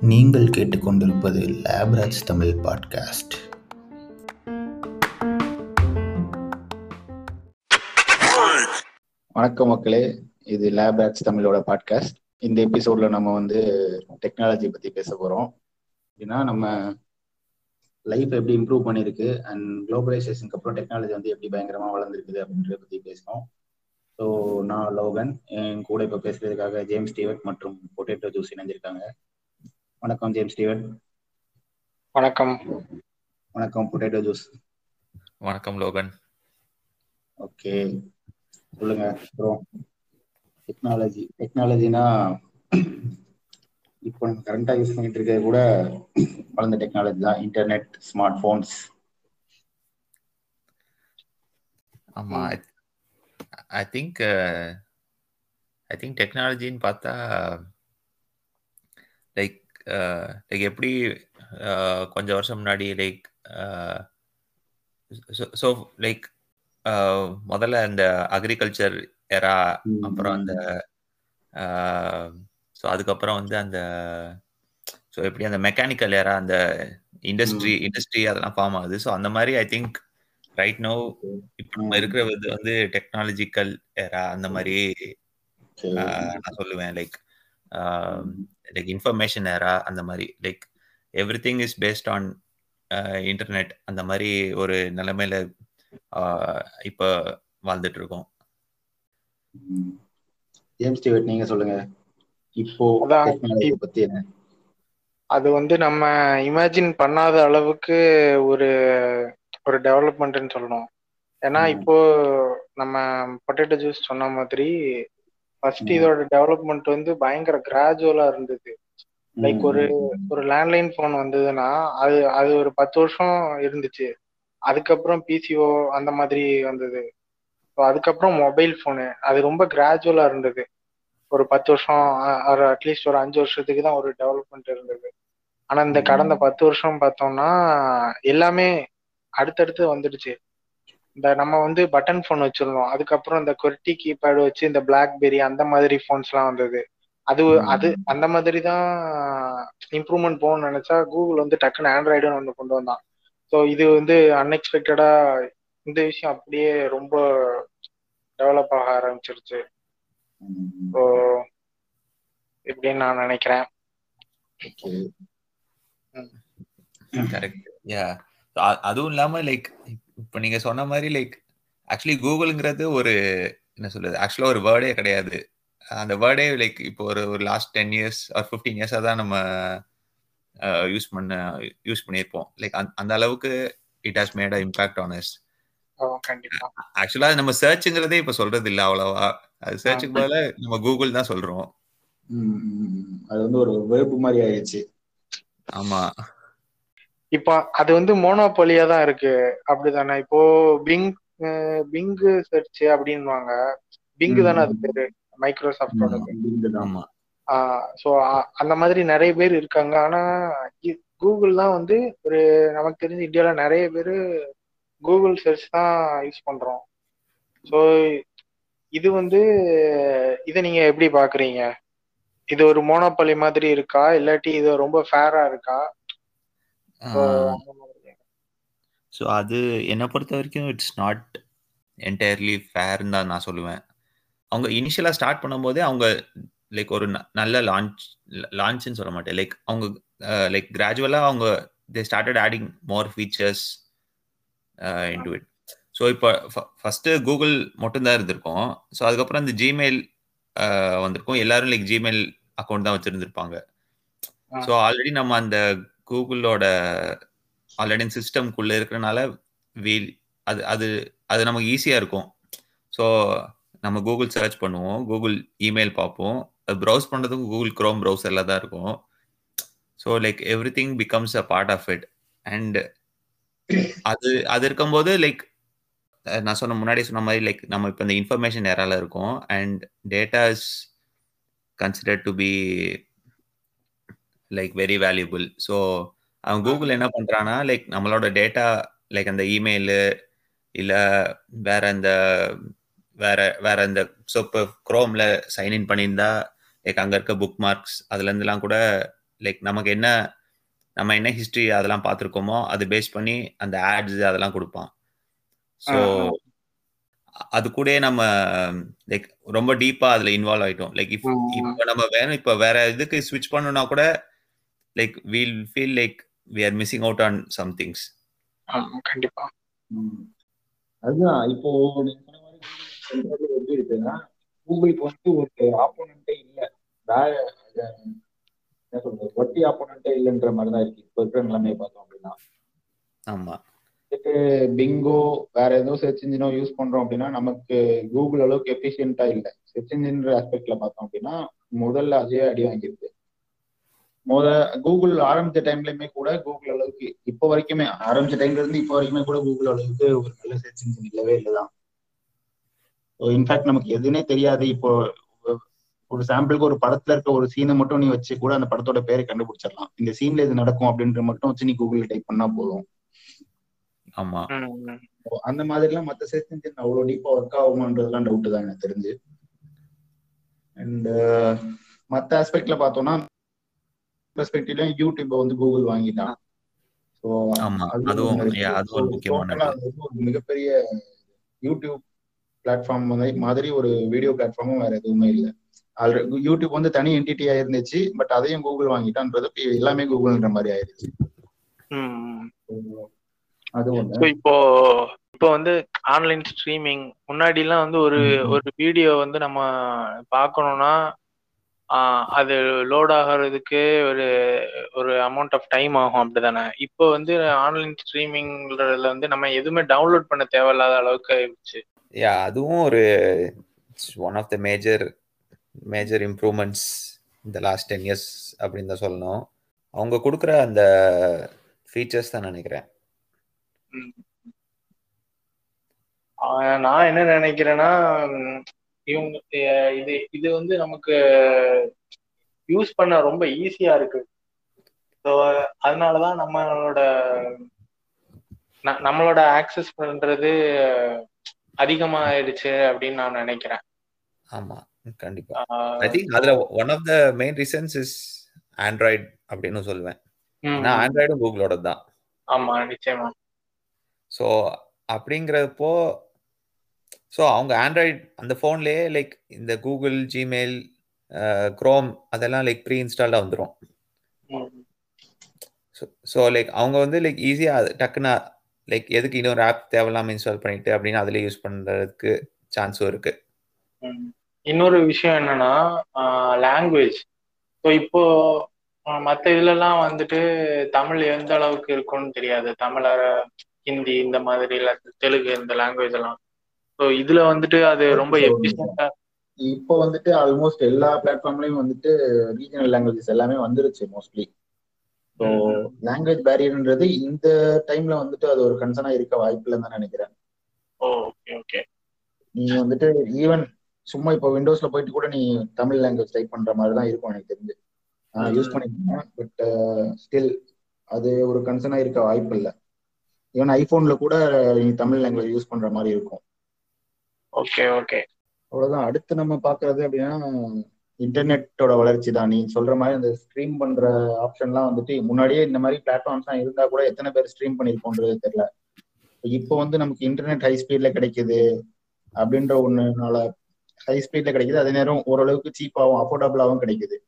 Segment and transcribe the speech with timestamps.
[0.00, 3.34] நீங்கள் கேட்டுக்கொண்டிருப்பது லேப்ராஜ் தமிழ் பாட்காஸ்ட்.
[9.32, 12.16] வணக்கம் மக்களே இது லேப்ராஜ் தமிழோட பாட்காஸ்ட்.
[12.38, 13.58] இந்த எபிசோட்ல நம்ம வந்து
[14.26, 15.60] டெக்னாலஜி பத்தி பேச போறோம்.
[16.18, 16.94] ஏன்னா நம்ம
[18.02, 23.62] லைஃப் எப்படி இம்ப்ரூவ் பண்ணிருக்கு அண்ட் குளோபலைசேஷனுக்கு அப்புறம் டெக்னாலஜி வந்து எப்படி பயங்கரமா வளர்ந்துருக்குது அப்படின்றத பத்தி பேசணும்.
[24.18, 24.24] ஸோ
[24.70, 25.30] நான் லோகன்.
[25.58, 29.02] என் கூட இப்போ பேசுறதுக்காக ஜேம்ஸ் ஸ்டீவன் மற்றும் பொட்டேட்டோ ஜூஸ் இணைஞ்சிருக்காங்க.
[30.02, 30.82] வணக்கம் ஜேம்ஸ் ஸ்டீவன்
[32.14, 32.54] வணக்கம்.
[33.54, 34.44] வணக்கம் பொட்டேட்டோ ஜூஸ்.
[35.48, 36.10] வணக்கம் லோகன்.
[37.38, 37.74] ஓகே.
[38.78, 39.58] சொல்லுங்க அப்புறம்
[40.68, 42.04] டெக்னாலஜி டெக்னாலஜினா
[44.02, 45.58] இப்போ நம்ம கரண்டா யூஸ் பண்ணிட்டு இருக்கிறது கூட
[46.56, 47.40] வளர்ந்த டெக்னாலஜி தான்.
[47.46, 48.74] இன்டர்நெட் ஸ்மார்ட் போன்ஸ்
[52.20, 52.40] ஆமா
[53.74, 54.20] ஐ திங்க்
[55.90, 57.12] ஐ திங்க் டெக்னாலஜின்னு பார்த்தா
[59.36, 59.60] லைக்
[60.50, 60.90] லைக் எப்படி
[61.64, 63.24] uh, கொஞ்சம் வருஷம் முன்னாடி லைக்
[65.60, 66.24] ஸோ லைக்
[67.46, 68.96] முதல்ல அந்த அக்ரிகல்ச்சர்
[69.30, 69.56] எரா
[70.02, 70.54] அப்புறம் அந்த
[72.76, 73.78] ஸோ அதுக்கப்புறம் வந்து அந்த
[75.14, 76.56] ஸோ எப்படி அந்த மெக்கானிக்கல் ஏரா அந்த
[77.24, 78.96] இண்டஸ்ட்ரி இண்டஸ்ட்ரி அதெல்லாம் ஃபார்ம் ஆகுது.
[79.04, 79.98] ஸோ அந்த மாதிரி ஐ திங்க்
[80.56, 80.92] ரைட் நோ
[81.56, 84.76] இப்போ நம்ம இருக்கிறது வந்து டெக்னாலஜிக்கல் ஏரா அந்த மாதிரி
[85.96, 86.94] நான் சொல்லுவேன்.
[86.98, 87.16] லைக்
[88.74, 90.64] லைக் இன்ஃபர்மேஷன் ஏரா அந்த மாதிரி like
[91.46, 92.28] everything is based on
[93.32, 95.36] internet அந்த மாதிரி ஒரு நிலைமையில
[96.82, 97.08] இப்போ
[97.68, 98.26] வாழ்ந்துட்டு இருக்கோம்
[100.80, 101.74] ஜேம்ஸ் ஸ்டீவர்ட் நீங்க சொல்லுங்க.
[102.56, 102.86] இப்போ
[103.82, 104.18] பத்தி என்ன?
[105.30, 106.02] அது வந்து நம்ம
[106.48, 107.98] இமேஜின் பண்ணாத அளவுக்கு
[108.46, 108.68] ஒரு
[109.66, 110.86] ஒரு டெவலப்மெண்ட்னு சொல்லணும்.
[111.42, 111.94] ஏன்னா இப்போ
[112.74, 112.94] நம்ம
[113.44, 114.68] பொட்டேட்டோ ஜூஸ் சொன்ன மாதிரி
[115.62, 118.72] ஃபர்ஸ்ட் இதோட டெவலப்மெண்ட் வந்து பயங்கர கிராஜுவலா இருந்தது.
[119.36, 119.82] லைக் ஒரு
[120.32, 121.68] ஒரு லேண்ட்லைன் போன் வந்ததுன்னா
[122.02, 123.36] அது அது ஒரு பத்து வருஷம்
[123.66, 124.08] இருந்துச்சு.
[124.62, 127.02] அதுக்கப்புறம் பிசிஓ அந்த மாதிரி வந்தது.
[127.78, 130.62] அதுக்கப்புறம் மொபைல் ஃபோனு அது ரொம்ப கிராஜுவலா இருந்தது.
[131.32, 132.04] ஒரு பத்து வருஷம்
[132.66, 135.08] அட்லீஸ்ட் ஒரு அஞ்சு வருஷத்துக்கு தான் ஒரு டெவலப்மெண்ட் இருந்தது.
[135.70, 137.48] ஆனா இந்த கடந்த பத்து வருஷம் பார்த்தோம்னா
[138.32, 138.68] எல்லாமே
[139.34, 140.32] அடுத்தடுத்து வந்துடுச்சு.
[141.18, 142.90] இந்த நம்ம வந்து பட்டன் ஃபோன் வச்சிருந்தோம்.
[142.94, 146.80] அதுக்கப்புறம் இந்த கொர்டி கீபேடு வச்சு இந்த பிளாக்பெரி அந்த மாதிரி ஃபோன்ஸ் எல்லாம் வந்தது.
[147.26, 147.42] அது
[147.74, 148.86] அது அந்த மாதிரி தான்
[149.98, 153.02] இம்ப்ரூவ்மெண்ட் போகணும்னு நினைச்சா கூகுள் வந்து டக்குன்னு ஆண்ட்ராய்டுன்னு ஒன்று கொண்டு வந்தான்.
[153.52, 155.10] ஸோ இது வந்து அன்எக்ஸ்பெக்டடா
[155.86, 157.14] இந்த விஷயம் அப்படியே ரொம்ப
[158.38, 159.60] டெவலப் ஆக ஆரம்பிச்சிருச்சு.
[160.92, 161.02] ஸோ
[162.66, 163.64] இப்படின்னு நான் நினைக்கிறேன்.
[167.32, 168.04] கரெக்ட் யா
[168.56, 169.68] அதுவும் இல்லாம லைக்
[170.16, 171.34] இப்போ நீங்க சொன்ன மாதிரி லைக்
[171.88, 173.12] ஆக்சுவலி கூகுள்ங்கிறது ஒரு
[173.74, 175.36] என்ன சொல்றது ஆக்சுவலா ஒரு வேர்டே கிடையாது.
[175.86, 179.34] அந்த வேர்டே லைக் இப்போ ஒரு ஒரு last ten years or fifteen இயர்ஸாக தான் நம்ம
[180.86, 181.34] யூஸ் பண்ண
[181.84, 182.46] யூஸ் பண்ணியிருப்போம்.
[182.62, 183.52] லைக் அந்த அளவுக்கு
[184.04, 185.32] it has made a impact on us
[187.00, 189.26] ஆக்சுவலா நம்ம சர்ச்சுங்கிறதே இப்ப சொல்றது இல்ல அவ்வளவா.
[189.58, 191.66] அது சர்ச்சுக்கு பதில நம்ம கூகுள் தான் சொல்றோம்.
[193.28, 194.80] அது வந்து ஒரு வெறுப்பு மாதிரி ஆயிடுச்சு.
[195.72, 196.00] ஆமா.
[197.36, 199.32] இப்போ அது வந்து மோனோபொலியா தான் இருக்கு.
[199.72, 200.40] அப்படிதானே இப்போ
[200.88, 201.08] பிங்
[201.92, 202.14] பிங்
[202.50, 203.52] சர்ச் அப்படின்வாங்க
[204.20, 205.04] பிங் தானே அது பேரு?
[205.44, 206.14] மைக்ரோசாஃப்டோட
[208.02, 208.08] ஸோ
[208.62, 209.94] அந்த மாதிரி நிறைய பேர் இருக்காங்க.
[210.06, 210.20] ஆனா
[211.22, 211.96] கூகுள் தான் வந்து
[212.26, 212.38] ஒரு
[212.76, 214.14] நமக்கு தெரிஞ்ச இந்தியாவில் நிறைய பேர்
[215.02, 215.92] கூகுள் சர்ச் தான்
[216.26, 216.82] யூஸ் பண்றோம்.
[217.66, 217.78] ஸோ
[218.92, 219.40] இது வந்து
[220.50, 221.60] இதை நீங்க எப்படி பாக்குறீங்க?
[222.48, 224.04] இது ஒரு மோனோபலி மாதிரி இருக்கா?
[224.18, 225.78] இல்லாட்டி இது ரொம்ப ஃபேரா இருக்கா?
[229.16, 229.58] ஸோ அது
[229.92, 231.26] என்னை பொறுத்த வரைக்கும் இட்ஸ் நாட்
[231.98, 233.82] என்டையர்லி ஃபேர்னு தான் நான் சொல்லுவேன்.
[234.52, 236.06] அவங்க இனிஷியலாக ஸ்டார்ட் பண்ணும்போதே அவங்க
[236.76, 237.06] லைக் ஒரு
[237.40, 238.04] நல்ல லான்ச்
[238.60, 239.36] லான்ச்னு சொல்ல மாட்டேன்.
[239.40, 239.86] லைக் அவங்க
[240.54, 241.46] லைக் கிராஜுவலாக அவங்க
[241.94, 243.64] they started adding more features
[245.14, 245.46] into it
[245.98, 246.30] so இப்போ
[246.80, 248.66] ஃபஸ்ட்டு கூகுள் மட்டும்தான் இருந்திருக்கும்.
[248.96, 249.98] ஸோ அதுக்கப்புறம் இந்த ஜிமெயில்
[251.04, 251.38] வந்திருக்கும்.
[251.44, 252.22] எல்லாரும் லைக் ஜிமெயில்
[252.62, 253.56] அக்கௌண்ட் தான் வச்சுருந்துருப்பாங்க.
[254.66, 255.58] ஸோ ஆல்ரெடி நம்ம அந்த
[256.10, 256.64] கூகுளோட
[257.78, 259.18] ஆல்ரெடி சிஸ்டம்குள்ளே இருக்கிறனால
[259.76, 260.08] வீல்
[260.46, 260.86] அது அது
[261.32, 262.26] அது நமக்கு ஈஸியாக இருக்கும்.
[262.92, 263.04] ஸோ
[263.84, 265.36] நம்ம கூகுள் சர்ச் பண்ணுவோம் கூகுள்
[265.68, 266.38] இமெயில் பார்ப்போம்.
[266.66, 268.92] அது ப்ரௌஸ் பண்ணுறதுக்கும் கூகுள் க்ரோம் ப்ரௌசரில் தான் இருக்கும்.
[270.00, 270.40] So like
[270.78, 272.06] everything becomes a part of it
[272.46, 272.78] and
[274.10, 275.42] அது அது இருக்கும்போது லைக்
[276.26, 279.34] நான் சொன்ன முன்னாடி சொன்ன மாதிரி லைக் நம்ம இப்போ இந்த இன்ஃபர்மேஷன் நேரால இருக்கோம்.
[279.56, 279.80] And
[280.14, 280.68] data is
[281.78, 282.50] consider to be
[284.54, 285.76] like very valuable so
[286.44, 288.66] அவன் கூகுள் என்ன பண்ணுறான்னா லைக் நம்மளோட டேட்டா
[289.10, 290.00] லைக் அந்த இமெயிலு
[290.74, 291.02] இல்லை
[291.68, 292.10] வேற அந்த
[293.18, 294.02] வேற வேற இந்த
[294.32, 295.24] ஸோ இப்போ குரோம்ல
[295.56, 296.30] சைன்இன் பண்ணியிருந்தா
[296.86, 298.76] லைக் அங்க இருக்க புக் மார்க்ஸ் அதுல இருந்துலாம் கூட
[299.40, 300.08] லைக் நமக்கு என்ன
[300.96, 304.90] நம்ம என்ன ஹிஸ்டரி அதெல்லாம் பார்த்துருக்கோமோ அது பேஸ் பண்ணி அந்த ஆட்ஸ் அதெல்லாம் கொடுப்பான்.
[305.82, 305.96] ஸோ
[307.54, 308.22] அது கூட நம்ம
[309.10, 310.92] லைக் ரொம்ப டீப்பா அதுல இன்வால்வ் ஆயிட்டோம்.
[310.98, 311.26] லைக் இப்
[311.58, 314.02] இப்போ நம்ம வேணும் இப்போ வேற இதுக்கு ஸ்விட்ச் பண்ணணும்னா கூட
[314.96, 316.18] like we'll feel like
[316.50, 318.04] we are missing out on some things
[319.10, 319.44] கண்டிப்பா.
[321.02, 321.70] அதுதான் இப்போ
[322.06, 322.20] நீங்க
[323.06, 324.14] சொன்ன மாதிரி எப்படி இருக்குன்னா
[324.68, 325.50] கூகுளுக்கு வந்து ஒரு
[325.84, 326.66] ஆப்போனண்டே இல்லை.
[327.08, 327.32] வேற
[328.92, 331.04] என்ன சொல்றது வட்டி ஆப்போனண்டே இல்லைன்ற மாதிரி தான் இருக்கு.
[331.08, 332.32] இப்போ இருக்கிற நிலைமையை பார்த்தோம் அப்படின்னா.
[333.26, 333.54] ஆமா.
[334.02, 334.32] வந்துட்டு
[334.78, 335.18] பிங்கோ
[335.52, 337.76] வேற ஏதோ சர்ச் இன்ஜினோ யூஸ் பண்றோம் அப்படின்னா நமக்கு
[338.12, 339.50] கூகுள் அளவுக்கு எஃபிஷியன்ட்டா இல்லை.
[339.72, 341.34] சர்ச் இன்ஜின் ஆஸ்பெக்ட்ல பார்த்தோம் அப்படின்னா
[341.84, 343.08] முதல்ல அதே அடி வாங்கியிருக்கு.
[344.26, 344.46] முத
[344.84, 349.70] கூகுள் ஆரம்பிச்ச டைம்லயுமே கூட கூகுள் அளவுக்கு இப்போ வரைக்குமே ஆரம்பிச்ச டைம்ல இருந்து இப்போ வரைக்குமே கூட கூகுள்
[349.72, 351.70] அளவுக்கு ஒரு நல்ல சர்ச் இன்ஜின் இல்லவே இல்லைதான்
[353.20, 354.64] இன்ஃபேக்ட் நமக்கு எதுவுமே தெரியாது.
[354.74, 354.90] இப்போ
[356.10, 359.90] ஒரு சாம்பிளுக்கு ஒரு படத்துல இருக்க ஒரு சீனை மட்டும் நீ வச்சு கூட அந்த படத்தோட பேரை கண்டுபிடிச்சிடலாம்.
[360.00, 362.84] இந்த சீன்ல இது நடக்கும் அப்படின்ற மட்டும் வச்சு நீ கூகுள் டைப் பண்ணா போதும்.
[364.16, 364.40] ஆமா.
[365.48, 369.12] அந்த மாதிரி எல்லாம் மத்த சர்ச் இன்ஜின் அவ்வளவு டீப்பா ஒர்க் ஆகுமான்றதுலாம் டவுட் தான் எனக்கு தெரிஞ்சு.
[370.76, 371.08] அண்ட்
[372.10, 373.14] மத்த ஆஸ்பெக்ட்ல பார்த்தோம்னா
[374.36, 376.34] பெர்ஸ்பெக்டிவ்ல யூடியூப் வந்து கூகுள் வாங்கிட்டான்
[377.24, 377.28] ஸோ
[378.06, 378.40] அதுவும்
[378.72, 379.68] அது ஒரு முக்கியமான
[380.02, 380.70] ஒரு மிகப்பெரிய
[381.62, 382.02] யூடியூப்
[382.64, 383.06] பிளாட்ஃபார்ம்
[383.40, 385.50] மாதிரி ஒரு வீடியோ பிளாட்ஃபார்மும் வேற எதுவுமே இல்லை.
[385.96, 391.08] ஆல்ரெடி யூடியூப் வந்து தனி என்டிட்டியா இருந்துச்சு பட் அதையும் கூகுள் வாங்கிட்டான்றது எல்லாமே கூகுள்ன்ற மாதிரி ஆயிருச்சு
[393.74, 394.30] அது ஒண்ணு.
[394.34, 394.54] இப்போ
[395.34, 395.72] இப்போ வந்து
[396.14, 399.60] ஆன்லைன் ஸ்ட்ரீமிங் முன்னாடி எல்லாம் வந்து ஒரு ஒரு வீடியோ வந்து நம்ம
[400.30, 400.92] பார்க்கணும்னா
[402.38, 402.54] அது
[402.90, 404.26] லோட் ஆகிறதுக்கு ஒரு
[404.92, 406.64] ஒரு அமௌண்ட் ஆஃப் டைம் ஆகும் அப்படிதானே?
[406.86, 407.34] இப்போ வந்து
[407.64, 411.80] ஆன்லைன் ஸ்ட்ரீமிங்ல வந்து நம்ம எதுவுமே டவுன்லோட் பண்ண தேவையில்லாத அளவுக்கு ஆயிடுச்சு.
[412.14, 413.02] யா அதுவும் ஒரு
[414.28, 415.04] one of the major
[415.94, 416.86] major improvements
[417.44, 418.28] இந்த லாஸ்ட் டென் இயர்ஸ்
[418.62, 419.42] அப்படின்னு தான் சொல்லணும்.
[419.94, 420.82] அவங்க கொடுக்குற அந்த
[421.88, 422.86] ஃபீச்சர்ஸ் தான் நினைக்கிறேன்.
[426.86, 427.90] நான் என்ன நினைக்கிறேன்னா
[429.06, 429.38] இவங்க
[430.00, 431.14] இது இது வந்து நமக்கு
[432.68, 434.20] யூஸ் பண்ண ரொம்ப ஈஸியா இருக்கு.
[435.24, 435.32] ஸோ
[435.86, 437.00] அதனாலதான் நம்மளோட
[439.06, 440.50] நம்மளோட ஆக்சஸ் பண்றது
[441.82, 443.82] அதிகமாயிருச்சு அப்படின்னு நான் நினைக்கிறேன்.
[444.48, 444.78] ஆமா
[445.22, 445.62] கண்டிப்பா.
[446.04, 448.16] ஐ திங்க் அதுல one of the main reasons is
[448.78, 450.18] Android அப்படின்னு சொல்லுவேன்.
[450.64, 452.02] ஏன்னா ஆண்ட்ராய்டும் கூகுளோட தான்
[452.48, 453.28] ஆமா நிச்சயமா.
[454.30, 454.46] ஸோ
[455.08, 455.90] அப்படிங்கிறப்போ
[457.34, 460.76] ஸோ அவங்க ஆண்ட்ராய்ட் அந்த ஃபோன்லேயே லைக் இந்த கூகுள் ஜிமெயில்
[461.80, 463.72] க்ரோம் அதெல்லாம் லைக் ப்ரீ இன்ஸ்டால்டாக வந்துடும்
[466.32, 468.34] ஸோ லைக் அவங்க வந்து லைக் ஈஸியாக டக்குன்னு
[468.88, 472.32] லைக் எதுக்கு இன்னொரு ஆப் தேவையில்லாம இன்ஸ்டால் பண்ணிட்டு அப்படின்னு அதில் யூஸ் பண்ணுறதுக்கு
[472.76, 473.32] சான்ஸும் இருக்கு.
[474.66, 475.72] இன்னொரு விஷயம் என்னன்னா
[476.66, 477.18] லாங்குவேஜ்
[477.84, 478.22] ஸோ இப்போ
[479.28, 480.38] மற்ற இதுலலாம் வந்துட்டு
[480.96, 482.68] தமிழ் எந்த அளவுக்கு இருக்கும்னு தெரியாது.
[482.84, 483.04] தமிழ
[483.88, 484.76] ஹிந்தி இந்த மாதிரி
[485.24, 486.38] தெலுங்கு இந்த லாங்குவேஜ் எல்லாம்.
[486.98, 489.06] ஸோ இதுல வந்துட்டு அது ரொம்ப எஃபிஷியண்டா
[489.60, 492.10] இப்போ வந்துட்டு ஆல்மோஸ்ட் எல்லா பிளாட்ஃபார்ம்லயும் வந்துட்டு
[492.58, 494.44] ரீஜனல் லாங்குவேஜஸ் எல்லாமே வந்துருச்சு மோஸ்ட்லி
[495.40, 495.46] ஸோ
[496.02, 497.46] லாங்குவேஜ் பேரியர்ன்றது இந்த
[497.88, 500.32] டைம்ல வந்துட்டு அது ஒரு கன்சர்னா இருக்க வாய்ப்பு இல்லைன்னு தான் நினைக்கிறேன்.
[501.00, 501.80] ஓகே ஓகே
[502.54, 503.08] நீங்க வந்துட்டு
[503.42, 503.64] ஈவன்
[504.06, 505.40] சும்மா இப்போ விண்டோஸ்ல போயிட்டு கூட நீ
[505.74, 507.74] தமிழ் லாங்குவேஜ் டைப் பண்ற மாதிரி தான் இருக்கும் எனக்கு தெரிஞ்சு.
[508.56, 509.62] யூஸ் பண்ணிருக்கேன் பட்
[510.22, 510.50] ஸ்டில்
[511.10, 512.72] அது ஒரு கன்சர்னா இருக்க வாய்ப்பு இல்லை.
[513.54, 514.34] ஈவன் ஐபோன்ல கூட
[514.78, 516.42] நீ தமிழ் லாங்குவேஜ் யூஸ் பண்ற மாதிரி இருக்கும்.
[517.54, 518.20] Okay okay.
[518.72, 519.06] அவ்வளவுதான்.
[519.08, 520.32] அடுத்து நம்ம பாக்குறது அப்படின்னா
[521.20, 522.48] இன்டர்நெட்டோட வளர்ச்சி தான்.
[522.48, 524.06] நீ சொல்ற மாதிரி இந்த ஸ்ட்ரீம் பண்ற
[524.44, 528.64] ஆப்ஷன்லாம் வந்துட்டு முன்னாடியே இந்த மாதிரி பிளாட்ஃபார்ம்ஸ் எல்லாம் இருந்தா கூட எத்தனை பேர் ஸ்ட்ரீம் பண்ணிருக்கோன்றது தெரியல.
[529.44, 531.60] இப்போ வந்து நமக்கு இன்டர்நெட் ஹை ஸ்பீட்ல கிடைக்குது
[532.34, 533.36] அப்படின்ற ஒண்ணுனால
[534.06, 534.82] ஹை ஸ்பீட்ல கிடைக்குது.
[534.82, 537.18] அதே நேரம் ஓரளவுக்கு சீப்பாகவும் அஃபோர்டபுளாகவும் கிடைக்குது.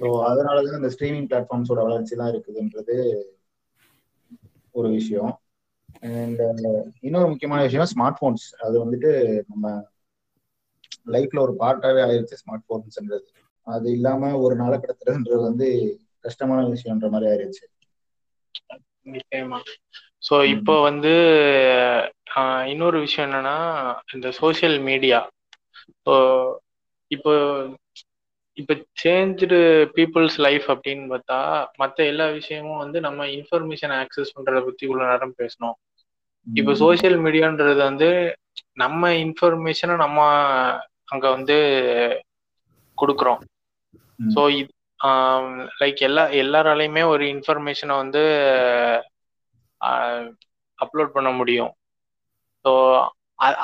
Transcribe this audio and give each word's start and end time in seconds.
ஸோ 0.00 0.08
அதனாலதான் 0.30 0.80
இந்த 0.80 0.90
ஸ்ட்ரீமிங் 0.94 1.28
பிளாட்ஃபார்ம்ஸோட 1.30 1.80
வளர்ச்சி 1.88 2.14
தான் 2.16 2.32
இருக்குதுன்றது 2.32 2.96
ஒரு 4.70 4.88
விஷயம். 4.88 5.32
அண்ட் 6.00 6.42
இன்னொரு 7.00 7.28
முக்கியமான 7.28 7.62
விஷயம் 7.62 7.86
ஸ்மார்ட் 7.96 8.20
போன்ஸ் 8.20 8.54
அது 8.58 8.84
வந்துட்டு 8.84 9.42
நம்ம 9.48 9.86
லைஃப்ல 11.06 11.38
ஒரு 11.38 11.54
பார்ட்டாவே 11.58 12.02
ஆயிருச்சு 12.04 12.40
ஸ்மார்ட் 12.42 12.68
போன்ஸ்ன்றது 12.68 13.26
அது 13.62 13.92
இல்லாம 13.92 14.38
ஒரு 14.38 14.56
நாளை 14.56 14.78
கடத்துறதுன்றது 14.78 15.42
வந்து 15.42 15.98
கஷ்டமான 16.20 16.66
விஷயம்ன்ற 16.66 17.10
மாதிரி 17.10 17.30
ஆயிருச்சு. 17.30 17.64
நிச்சயமா. 19.06 19.58
ஸோ 20.30 20.44
இப்போ 20.44 20.82
வந்து 20.82 21.12
இன்னொரு 22.66 23.00
விஷயம் 23.00 23.30
என்னன்னா 23.30 23.56
இந்த 24.12 24.28
சோசியல் 24.40 24.82
மீடியா 24.82 25.30
இப்போ 27.08 27.34
இப்போ 28.58 28.74
சேஞ்சு 29.02 29.46
பீப்புள்ஸ் 29.96 30.36
லைஃப் 30.46 30.66
அப்படின்னு 30.74 31.06
பார்த்தா 31.12 31.38
மற்ற 31.76 31.98
எல்லா 32.04 32.26
விஷயமும் 32.30 32.82
வந்து 32.84 32.98
நம்ம 33.00 33.26
இன்ஃபர்மேஷன் 33.38 33.94
ஆக்சஸ் 34.02 34.34
பண்றத 34.36 34.60
பத்தி 34.64 34.84
உள்ள 34.92 35.02
நேரம் 35.12 35.38
பேசணும் 35.40 35.76
இப்போ 36.46 36.72
சோசியல் 36.84 37.18
மீடியான்றது 37.26 37.82
வந்து 37.90 38.08
நம்ம 38.74 39.10
இன்ஃபர்மேஷனை 39.24 39.96
நம்ம 39.96 40.20
அங்க 41.12 41.26
வந்து 41.30 41.56
கொடுக்குறோம். 42.98 43.40
ஸோ 44.34 44.42
லைக் 45.80 46.00
எல்லா 46.08 46.24
எல்லாராலையுமே 46.42 47.02
ஒரு 47.14 47.24
இன்ஃபர்மேஷனை 47.34 47.94
வந்து 47.96 48.22
அப்லோட் 50.78 51.14
பண்ண 51.16 51.30
முடியும். 51.40 51.72
ஸோ 52.64 52.72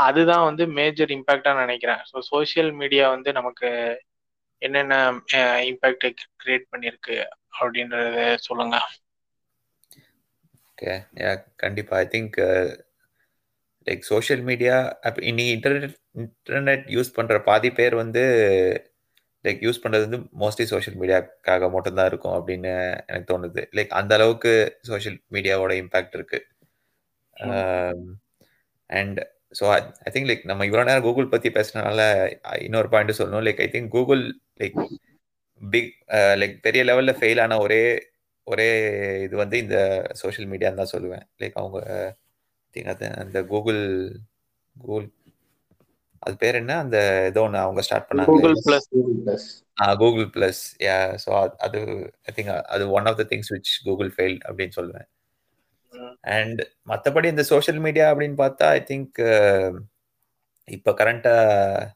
அதுதான் 0.07 0.47
வந்து 0.49 0.65
மேஜர் 0.79 1.11
இம்பேக்டா 1.17 1.53
நினைக்கிறேன். 1.63 2.01
ஸோ 2.11 2.19
சோஷியல் 2.33 2.73
மீடியா 2.81 3.05
வந்து 3.15 3.33
நமக்கு 3.33 3.69
என்னென்ன 4.67 4.97
இம்பேக்ட் 5.71 6.23
கிரியேட் 6.43 6.71
பண்ணிருக்கு 6.73 7.17
அப்படின்றத 7.61 8.37
சொல்லுங்க. 8.47 8.77
ஓகே 10.71 10.95
கண்டிப்பா. 11.63 11.97
I 11.97 12.07
think 12.13 12.39
like 13.87 14.09
social 14.11 14.43
media 14.51 14.77
இன்னைக்கு 15.31 15.53
இன்டர்நெட் 15.57 15.97
இன்டர்நெட் 16.19 16.87
யூஸ் 16.97 17.17
பண்ற 17.19 17.41
பாதி 17.49 17.71
பேர் 17.79 17.95
வந்து 18.03 18.23
லைக் 19.45 19.61
யூஸ் 19.67 19.83
பண்றது 19.83 20.07
வந்து 20.07 20.19
மோஸ்ட்லி 20.43 20.67
சோஷியல் 20.73 20.99
மீடியாக்காக 21.01 21.71
மட்டும்தான் 21.75 22.11
இருக்கும் 22.13 22.39
அப்படின்னு 22.41 22.73
எனக்கு 23.07 23.29
தோணுது. 23.33 23.63
லைக் 23.77 23.99
அந்த 24.01 24.15
அளவுக்கு 24.15 24.53
சோஷியல் 24.83 25.19
மீடியாவோட 25.31 25.73
இம்பாக்ட் 25.83 26.17
இருக்கு. 26.19 26.41
And 28.99 29.21
so 29.53 29.65
I 30.07 30.11
think 30.15 30.29
like 30.31 30.43
நம்ம 30.51 30.67
இவ்வளோ 30.69 30.85
நேரம் 30.89 31.07
கூகுள் 31.07 31.33
பத்தி 31.33 31.49
பேசுனதுனால 31.57 32.01
இன்னொரு 32.67 32.89
பாயிண்ட் 32.93 33.19
சொல்லணும். 33.21 33.45
Like 33.49 33.63
I 33.67 33.69
think 33.75 33.95
Google 33.97 34.23
like 34.63 34.77
big 35.61 35.93
like 36.41 36.55
பெரிய 36.67 36.83
லெவல்ல 36.89 37.15
ஃபெயில் 37.21 37.43
ஆன 37.45 37.59
ஒரே 37.67 37.83
ஒரே 38.47 38.69
இது 39.25 39.35
வந்து 39.43 39.57
இந்த 39.65 39.77
சோஷியல் 40.21 40.51
மீடியான்னு 40.53 40.81
தான் 40.83 40.95
சொல்லுவேன். 40.95 41.25
லைக் 41.43 41.59
அவங்க 41.63 41.79
திங்க் 42.77 42.93
அது 42.95 43.07
அந்த 43.23 43.39
கூகுள் 43.53 43.83
கூகுள் 44.77 45.09
அது 46.23 46.35
பேர் 46.43 46.59
என்ன? 46.61 46.73
அந்த 46.85 46.97
ஏதோ 47.29 47.43
ஒன்று 47.47 47.59
அவங்க 47.65 47.83
ஸ்டார்ட் 47.87 48.09
பண்ணாங்க. 48.09 48.31
Google 48.33 48.57
plus 48.67 48.89
Google 48.95 49.19
plus 49.27 49.47
Google 50.03 50.27
plus 50.35 50.63
yeah 50.87 50.97
so 51.25 51.31
அது 51.67 51.79
ஐ 52.29 52.33
திங்க் 52.37 52.51
அது 52.75 52.85
one 52.99 53.09
of 53.11 53.19
the 53.21 53.27
things 53.31 53.53
which 53.55 53.71
Google 53.87 54.11
fail 54.17 54.39
அப்படின்னு 54.49 54.77
சொல்லுவேன். 54.79 55.09
அண்ட் 56.25 56.61
மற்றபடி 56.89 57.27
இந்த 57.27 57.43
சோஷியல் 57.43 57.81
மீடியா 57.87 58.07
அப்படின்னு 58.13 58.37
பார்த்தா 58.45 58.67
ஐ 58.79 58.81
திங்க் 58.91 59.21
இப்போ 60.69 60.91
கரண்ட்டாக 60.93 61.87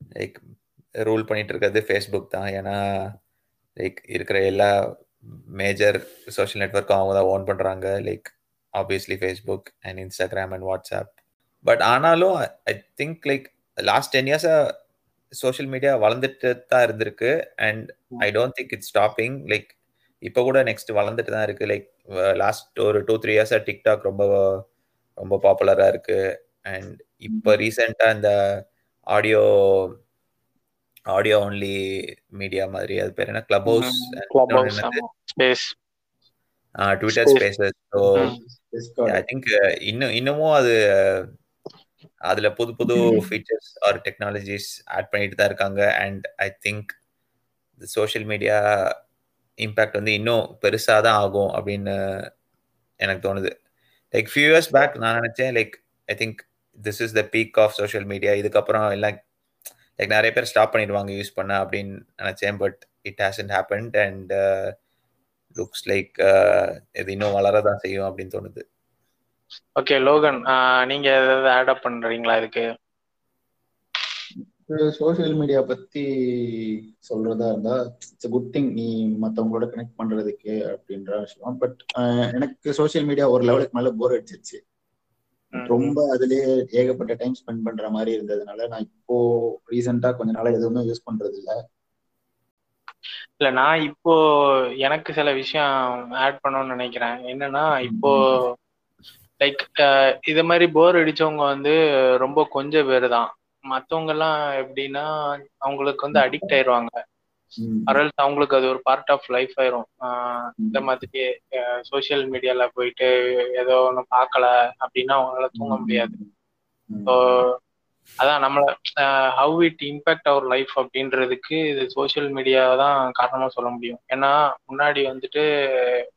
லைக் 0.00 0.36
ரூல் 0.94 1.26
பண்ணிட்டு 1.28 1.52
இருக்கிறது 1.52 1.80
ஃபேஸ்புக் 1.88 2.32
தான். 2.36 2.48
ஏன்னா 2.58 2.76
லைக் 3.76 3.98
இருக்கிற 4.06 4.38
எல்லா 4.44 4.70
மேஜர் 5.60 5.98
சோஷியல் 6.36 6.62
நெட்ஒர்க்கும் 6.64 6.98
அவங்க 6.98 7.14
தான் 7.14 7.30
ஓன் 7.32 7.46
பண்ணுறாங்க 7.48 7.86
like 8.08 8.28
obviously 8.72 9.16
Facebook 9.22 9.68
and 9.82 9.98
Instagram 10.04 10.52
and 10.56 10.66
WhatsApp 10.70 11.12
but 11.64 11.82
ஆனாலும் 11.92 12.36
I 12.64 12.74
think 13.02 13.20
like 13.30 13.46
last 13.78 14.12
ten 14.12 14.28
இயர்ஸாக 14.32 14.66
சோஷியல் 15.32 15.70
மீடியா 15.72 15.92
வளர்ந்துட்டு 16.02 16.50
தான் 16.66 16.84
இருந்திருக்கு. 16.86 17.30
And 17.56 17.86
I 18.26 18.28
don't 18.30 18.56
think 18.58 18.74
it's 18.76 18.90
stopping 18.94 19.36
like 19.52 19.70
இப்போ 20.22 20.40
கூட 20.42 20.58
நெக்ஸ்ட் 20.68 20.90
வளர்ந்துட்டு 20.98 21.34
தான் 21.34 21.46
இருக்கு. 21.48 21.64
லைக் 21.72 21.86
லாஸ்ட் 22.42 22.80
ஒரு 22.86 22.98
டூ 23.08 23.14
த்ரீ 23.22 23.32
இயர்ஸாக 23.36 23.60
டிக்டாக் 23.68 24.08
ரொம்ப 24.10 24.24
ரொம்ப 25.18 25.34
பாப்புலராக 25.44 25.92
இருக்கு. 25.94 26.18
அண்ட் 26.72 26.96
இப்போ 27.28 27.50
ரீசெண்டாக 27.62 28.16
இந்த 28.16 28.30
ஆடியோ 29.06 29.42
ஆடியோ 31.16 31.36
ஒன்லி 31.46 31.76
மீடியா 32.40 32.64
மாதிரி 32.76 32.94
அது 33.02 33.12
பேர் 33.18 33.30
என்ன? 33.32 33.42
Clubhouse 33.70 33.92
Twitter 37.00 37.30
Spaces 37.32 37.76
so 37.92 38.00
I 39.16 39.20
think 39.28 39.46
இன்னும் 39.90 40.14
இன்னமும் 40.20 40.54
அது 40.60 40.74
அதுல 42.30 42.48
புது 42.58 42.72
புது 42.80 42.96
ஃபீச்சர்ஸ் 43.26 43.70
ஆர் 43.86 43.98
டெக்னாலஜிஸ் 44.06 44.68
ஆட் 44.96 45.10
பண்ணிட்டு 45.12 45.38
தான் 45.38 45.50
இருக்காங்க. 45.50 45.80
And 46.04 46.24
I 46.46 46.48
think 46.66 46.90
social 47.80 48.26
media 48.32 48.58
impact 49.58 49.98
வந்து 49.98 50.12
இன்னும் 50.20 50.44
பெருசாக 50.62 51.00
தான் 51.06 51.18
ஆகும் 51.24 51.52
அப்படின்னு 51.58 51.94
எனக்கு 53.00 53.22
தோணுது. 53.28 53.50
லைக் 54.14 54.28
ஃபியூ 54.32 54.46
இயர்ஸ் 54.50 54.70
பேக் 54.76 54.94
நான் 55.02 55.18
நினைச்சேன் 55.20 55.52
like 55.58 55.74
I 56.08 56.16
think 56.22 56.40
this 56.78 57.00
is 57.06 57.16
the 57.20 57.22
peak 57.34 57.58
of 57.64 57.76
social 57.80 58.08
media 58.12 58.32
இதுக்கப்புறம் 58.42 58.86
எல்லாம் 58.96 59.18
லைக் 59.98 60.14
நிறைய 60.16 60.30
பேர் 60.36 60.50
ஸ்டாப் 60.50 60.72
பண்ணிடுவாங்க 60.74 61.12
யூஸ் 61.18 61.36
பண்ண 61.38 61.52
அப்படின்னு 61.62 61.94
நினைச்சேன் 62.22 62.58
but 62.62 62.80
it 63.10 63.22
hasn't 63.24 63.52
happened 63.56 63.96
and 64.06 64.32
looks 65.56 65.86
like 65.92 66.14
இது 67.00 67.12
இன்னும் 67.16 67.36
வளர 67.38 67.60
தான் 67.68 67.82
செய்யும் 67.84 68.08
அப்படின்னு 68.08 68.34
தோணுது. 68.36 68.62
ஓகே 69.80 69.96
லோகன் 70.08 70.38
uh, 70.52 70.80
நீங்க 70.90 71.06
ஏதாவது 71.20 71.48
ஆட் 71.56 71.70
அப் 71.72 71.84
பண்றீங்களா 71.86 72.34
இதுக்கு? 72.40 72.64
சோசியல் 74.98 75.34
மீடியா 75.40 75.60
பத்தி 75.62 76.02
சொல்றதா 77.08 77.48
இருந்தா 77.52 77.74
இட்ஸ் 78.12 78.32
குட் 78.34 78.48
திங் 78.54 78.70
நீ 78.78 78.86
மத்தவங்களோட 79.24 79.66
கனெக்ட் 79.72 79.98
பண்றதுக்கு 80.00 80.54
அப்படின்ற 80.72 81.20
விஷயம். 81.20 81.58
பட் 81.58 81.78
எனக்கு 82.36 82.74
சோசியல் 82.80 83.06
மீடியா 83.10 83.28
ஒரு 83.34 83.44
லெவலுக்கு 83.44 83.76
மேல 83.78 83.92
போர் 84.00 84.16
அடிச்சிருச்சு. 84.16 84.58
ரொம்ப 85.52 85.98
அதுலயே 86.14 86.48
ஏகப்பட்ட 86.80 87.12
டைம் 87.14 87.38
ஸ்பெண்ட் 87.40 87.64
பண்ற 87.66 87.90
மாதிரி 87.90 88.10
இருந்ததுனால 88.16 88.66
நான் 88.72 88.88
இப்போ 88.90 89.16
ரீசெண்டா 89.72 90.10
கொஞ்ச 90.16 90.32
நாளா 90.32 90.56
எதுவுமே 90.58 90.82
யூஸ் 90.88 91.06
பண்றது 91.10 91.36
இல்ல. 91.40 91.52
இல்ல 93.38 93.48
நான் 93.60 93.80
இப்போ 93.90 94.14
எனக்கு 94.86 95.10
சில 95.12 95.32
விஷயம் 95.32 96.12
ஆட் 96.24 96.42
பண்ணணும்னு 96.44 96.74
நினைக்கிறேன். 96.76 97.18
என்னன்னா 97.32 97.64
இப்போ 97.90 98.12
லைக் 99.40 99.64
இது 100.26 100.44
மாதிரி 100.50 100.66
போர் 100.76 100.96
அடிச்சவங்க 100.96 101.44
வந்து 101.54 101.74
ரொம்ப 102.18 102.48
கொஞ்சம் 102.50 102.88
பேர் 102.92 103.08
தான். 103.08 103.30
மற்றவங்க 103.72 104.12
எல்லாம் 104.14 104.38
எப்படின்னா 104.62 105.04
அவங்களுக்கு 105.66 106.06
வந்து 106.06 106.20
அடிக்ட் 106.26 106.54
ஆயிடுவாங்க 106.56 106.94
அரல்ஸ் 107.90 108.22
அவங்களுக்கு 108.22 108.56
அது 108.58 108.66
ஒரு 108.72 108.80
பார்ட் 108.86 109.10
ஆஃப் 109.14 109.26
லைஃப் 109.34 109.54
ஆயிரும். 109.62 109.86
இந்த 110.64 110.78
மாதிரி 110.88 111.20
சோசியல் 111.90 112.24
மீடியால 112.32 112.64
போயிட்டு 112.76 113.08
ஏதோ 113.62 113.76
ஒன்று 113.88 114.02
பார்க்கல 114.16 114.46
அப்படின்னா 114.84 115.14
அவங்களால 115.18 115.48
தூங்க 115.58 115.76
முடியாது. 115.82 116.16
ஸோ 116.90 117.14
அதான் 118.18 118.42
நம்மள 118.44 118.64
how 119.38 119.56
it 119.68 119.84
impact 119.90 120.28
our 120.32 120.44
life 120.54 120.74
அப்படின்றதுக்கு 120.82 121.56
இது 121.70 121.84
சோசியல் 121.96 122.28
மீடியா 122.36 122.62
தான் 122.82 122.98
காரணமா 123.18 123.48
சொல்ல 123.56 123.70
முடியும். 123.76 124.00
ஏன்னா 124.14 124.32
முன்னாடி 124.68 125.02
வந்துட்டு 125.12 125.44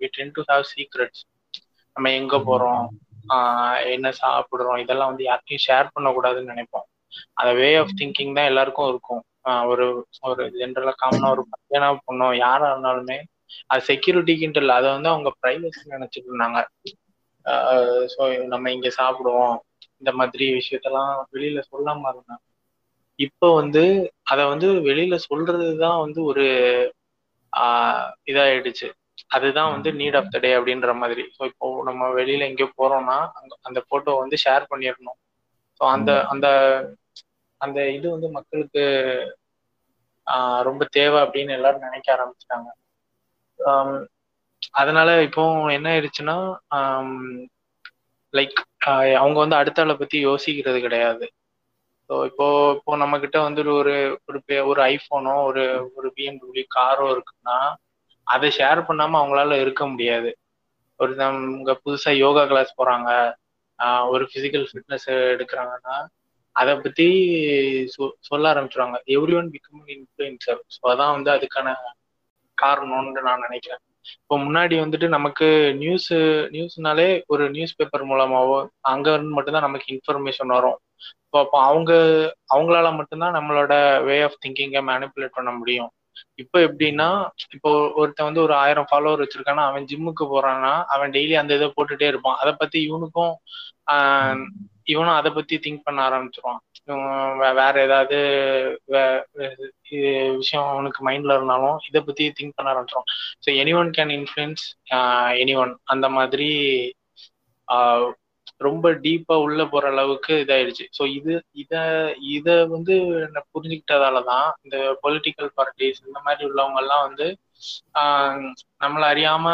we 0.01 0.09
tend 0.17 0.35
to 0.37 0.43
have 0.51 0.65
secrets 0.73 1.23
நம்ம 1.95 2.11
எங்க 2.19 2.37
போறோம்? 2.49 2.83
என்ன 3.95 4.07
சாப்பிடுறோம்? 4.21 4.79
இதெல்லாம் 4.83 5.11
வந்து 5.11 5.25
யார்கிட்டையும் 5.29 5.65
ஷேர் 5.67 5.93
பண்ணக்கூடாதுன்னு 5.95 6.53
நினைப்போம். 6.53 6.87
அந்த 7.33 7.51
வே 7.53 7.69
ஆஃப் 7.77 7.95
திங்கிங் 7.99 8.35
தான் 8.35 8.45
எல்லாருக்கும் 8.45 8.89
இருக்கும். 8.89 9.23
ஒரு 9.65 9.85
ஒரு 10.23 10.43
ஜென்ரலா 10.57 10.93
காமனா 11.01 11.29
ஒரு 11.35 11.43
பையனா 11.53 11.89
பொண்ணோ 12.05 12.27
யாரா 12.39 12.67
இருந்தாலுமே 12.71 13.17
அது 13.69 13.81
செக்யூரிட்டிக்குன்ட்டு 13.87 14.61
இல்லை. 14.63 14.73
அதை 14.75 14.89
வந்து 14.95 15.09
அவங்க 15.09 15.29
பிரைவசி 15.41 15.83
நினைச்சிட்டு 15.87 16.29
இருந்தாங்க. 16.29 16.59
ஸோ 18.13 18.21
நம்ம 18.47 18.71
இங்க 18.71 18.89
சாப்பிடுவோம். 18.97 19.55
இந்த 20.01 20.11
மாதிரி 20.13 20.45
விஷயத்தெல்லாம் 20.53 21.13
வெளியில 21.33 21.59
சொல்லாம 21.69 22.11
இருந்தாங்க. 22.11 22.43
இப்போ 23.19 23.47
வந்து 23.55 23.83
அதை 24.23 24.43
வந்து 24.45 24.67
வெளியில 24.83 25.15
சொல்றதுதான் 25.25 25.99
வந்து 25.99 26.19
ஒரு 26.23 26.45
ஆஹ் 27.53 28.09
இதாயிடுச்சு. 28.25 28.87
அதுதான் 29.27 29.71
வந்து 29.71 29.89
நீட் 29.91 30.17
ஆஃப் 30.17 30.31
த 30.31 30.39
டே 30.39 30.51
அப்படின்ற 30.57 30.91
மாதிரி. 30.95 31.23
ஸோ 31.37 31.41
இப்போ 31.45 31.67
நம்ம 31.83 32.09
வெளியில 32.13 32.47
எங்கேயோ 32.49 32.69
போறோம்னா 32.77 33.17
அந்த 33.61 33.79
போட்டோ 33.89 34.11
வந்து 34.19 34.37
ஷேர் 34.45 34.69
பண்ணிடணும். 34.71 35.19
ஸோ 35.81 35.83
அந்த 35.95 36.11
அந்த 36.31 36.47
அந்த 37.61 37.79
இது 37.91 38.07
வந்து 38.11 38.27
மக்களுக்கு 38.37 38.83
ரொம்ப 40.67 40.83
தேவை 40.91 41.17
அப்படின்னு 41.21 41.51
எல்லாரும் 41.51 41.85
நினைக்க 41.87 42.07
ஆரம்பிச்சிட்டாங்க. 42.15 42.69
அதனால 44.79 45.09
இப்போ 45.27 45.43
என்ன 45.77 45.87
ஆயிடுச்சுன்னா 45.93 46.35
லைக் 48.33 48.57
அவங்க 49.15 49.37
வந்து 49.39 49.55
அடுத்த 49.55 49.83
ஆளை 49.83 49.95
பத்தி 49.95 50.17
யோசிக்கிறது 50.25 50.79
கிடையாது. 50.81 51.25
ஸோ 52.09 52.15
இப்போ 52.25 52.45
இப்போ 52.77 52.91
நம்ம 52.95 53.15
கிட்ட 53.19 53.37
வந்து 53.41 53.61
ஒரு 53.73 53.93
ஒரு 54.29 54.39
ஒரு 54.65 54.81
ஐஃபோனோ 54.93 55.35
ஒரு 55.49 55.63
ஒரு 55.97 56.07
பிஎம்டபிள்யூ 56.17 56.65
காரோ 56.77 57.07
இருக்குன்னா 57.15 57.57
அதை 58.27 58.49
ஷேர் 58.57 58.79
பண்ணாம 58.87 59.19
அவங்களால 59.19 59.53
இருக்க 59.61 59.83
முடியாது. 59.87 60.29
ஒரு 60.99 61.13
அவங்க 61.25 61.71
புதுசா 61.83 62.11
யோகா 62.17 62.43
கிளாஸ் 62.45 62.77
போறாங்க. 62.79 63.09
ஒரு 64.13 64.23
பிசிக்கல் 64.33 64.65
ஃபிட்னஸ் 64.69 65.09
எடுக்கிறாங்கன்னா 65.33 65.97
அதை 66.55 66.73
பத்தி 66.75 67.07
சொல்ல 68.29 68.43
ஆரம்பிச்சிருவாங்க. 68.53 68.97
Every 69.15 69.33
one 69.39 69.49
become 69.55 69.83
influencer 69.95 70.61
so 70.75 70.81
அதான் 70.93 71.15
வந்து 71.17 71.31
அதுக்கான 71.35 71.75
காரணம்னு 72.57 73.21
நான் 73.29 73.45
நினைக்கிறேன். 73.47 73.81
இப்போ 74.23 74.35
முன்னாடி 74.37 74.75
வந்துட்டு 74.83 75.07
நமக்கு 75.07 75.47
நியூஸ் 75.73 76.11
நியூஸ்னாலே 76.55 77.07
ஒரு 77.27 77.49
நியூஸ் 77.49 77.75
பேப்பர் 77.75 78.05
மூலமாவோ 78.05 78.57
அங்க 78.91 79.07
இருந்து 79.13 79.35
மட்டும்தான் 79.37 79.67
நமக்கு 79.67 79.87
இன்ஃபர்மேஷன் 79.95 80.53
வரும். 80.57 80.77
ஸோ 81.31 81.35
அப்போ 81.43 81.57
அவங்க 81.61 81.91
அவங்களால 82.53 82.95
மட்டும்தான் 82.95 83.37
நம்மளோட 83.37 83.73
வே 84.03 84.21
ஆஃப் 84.21 84.39
திங்கிங்கை 84.45 84.81
மேனிப்புலேட் 84.91 85.37
பண்ண 85.37 85.51
முடியும். 85.51 85.91
இப்போ 86.43 86.57
எப்படின்னா 86.67 87.07
இப்போ 87.55 87.71
ஒருத்தன் 88.01 88.29
வந்து 88.29 88.43
ஒரு 88.45 88.53
ஆயிரம் 88.63 88.89
ஃபாலோவர் 88.91 89.23
வச்சிருக்கானா 89.23 89.63
அவன் 89.69 89.87
ஜிம்முக்கு 89.91 90.25
போறான்னா 90.33 90.73
அவன் 90.95 91.13
டெய்லி 91.17 91.35
அந்த 91.41 91.57
இதை 91.59 91.69
போட்டுட்டே 91.77 92.07
இருப்பான். 92.11 92.39
அதை 92.41 92.53
பத்தி 92.61 92.79
இவனுக்கும் 92.87 93.33
இவனும் 94.93 95.17
அதை 95.19 95.29
பத்தி 95.31 95.55
திங்க் 95.65 95.85
பண்ண 95.85 95.99
ஆரம்பிச்சிருவான். 96.09 96.61
வேற 97.59 97.73
ஏதாவது 97.87 98.17
விஷயம் 100.41 100.69
அவனுக்கு 100.73 101.01
மைண்ட்ல 101.07 101.35
இருந்தாலும் 101.37 101.77
இதை 101.89 102.01
பத்தி 102.01 102.25
திங்க் 102.39 102.55
பண்ண 102.57 102.71
ஆரம்பிச்சிருவான். 102.73 103.09
So 103.45 103.49
anyone 103.81 103.91
can 103.97 104.13
influence 104.17 104.63
anyone 105.63 105.73
அந்த 105.93 106.09
மாதிரி 106.17 106.49
ரொம்ப 108.61 108.87
டீப்பா 109.03 109.35
உள்ள 109.37 109.61
போற 109.65 109.87
அளவுக்கு 109.87 110.33
இதாயிடுச்சு 110.43 110.85
ஸோ 110.97 111.03
இது 111.13 111.33
இத 111.53 111.73
இத 112.29 112.47
வந்து 112.67 112.95
புரிஞ்சுக்கிட்டதாலதான் 113.27 113.39
புரிஞ்சுக்கிட்டதால 113.51 114.23
தான் 114.23 114.47
இந்த 114.61 114.77
பொலிட்டிக்கல் 115.03 115.51
பார்ட்டிஸ் 115.57 116.01
இந்த 116.07 116.19
மாதிரி 116.25 116.43
உள்ளவங்க 116.49 116.79
எல்லாம் 116.79 117.05
வந்து 117.07 117.27
நம்மள 118.81 119.03
அறியாம 119.11 119.45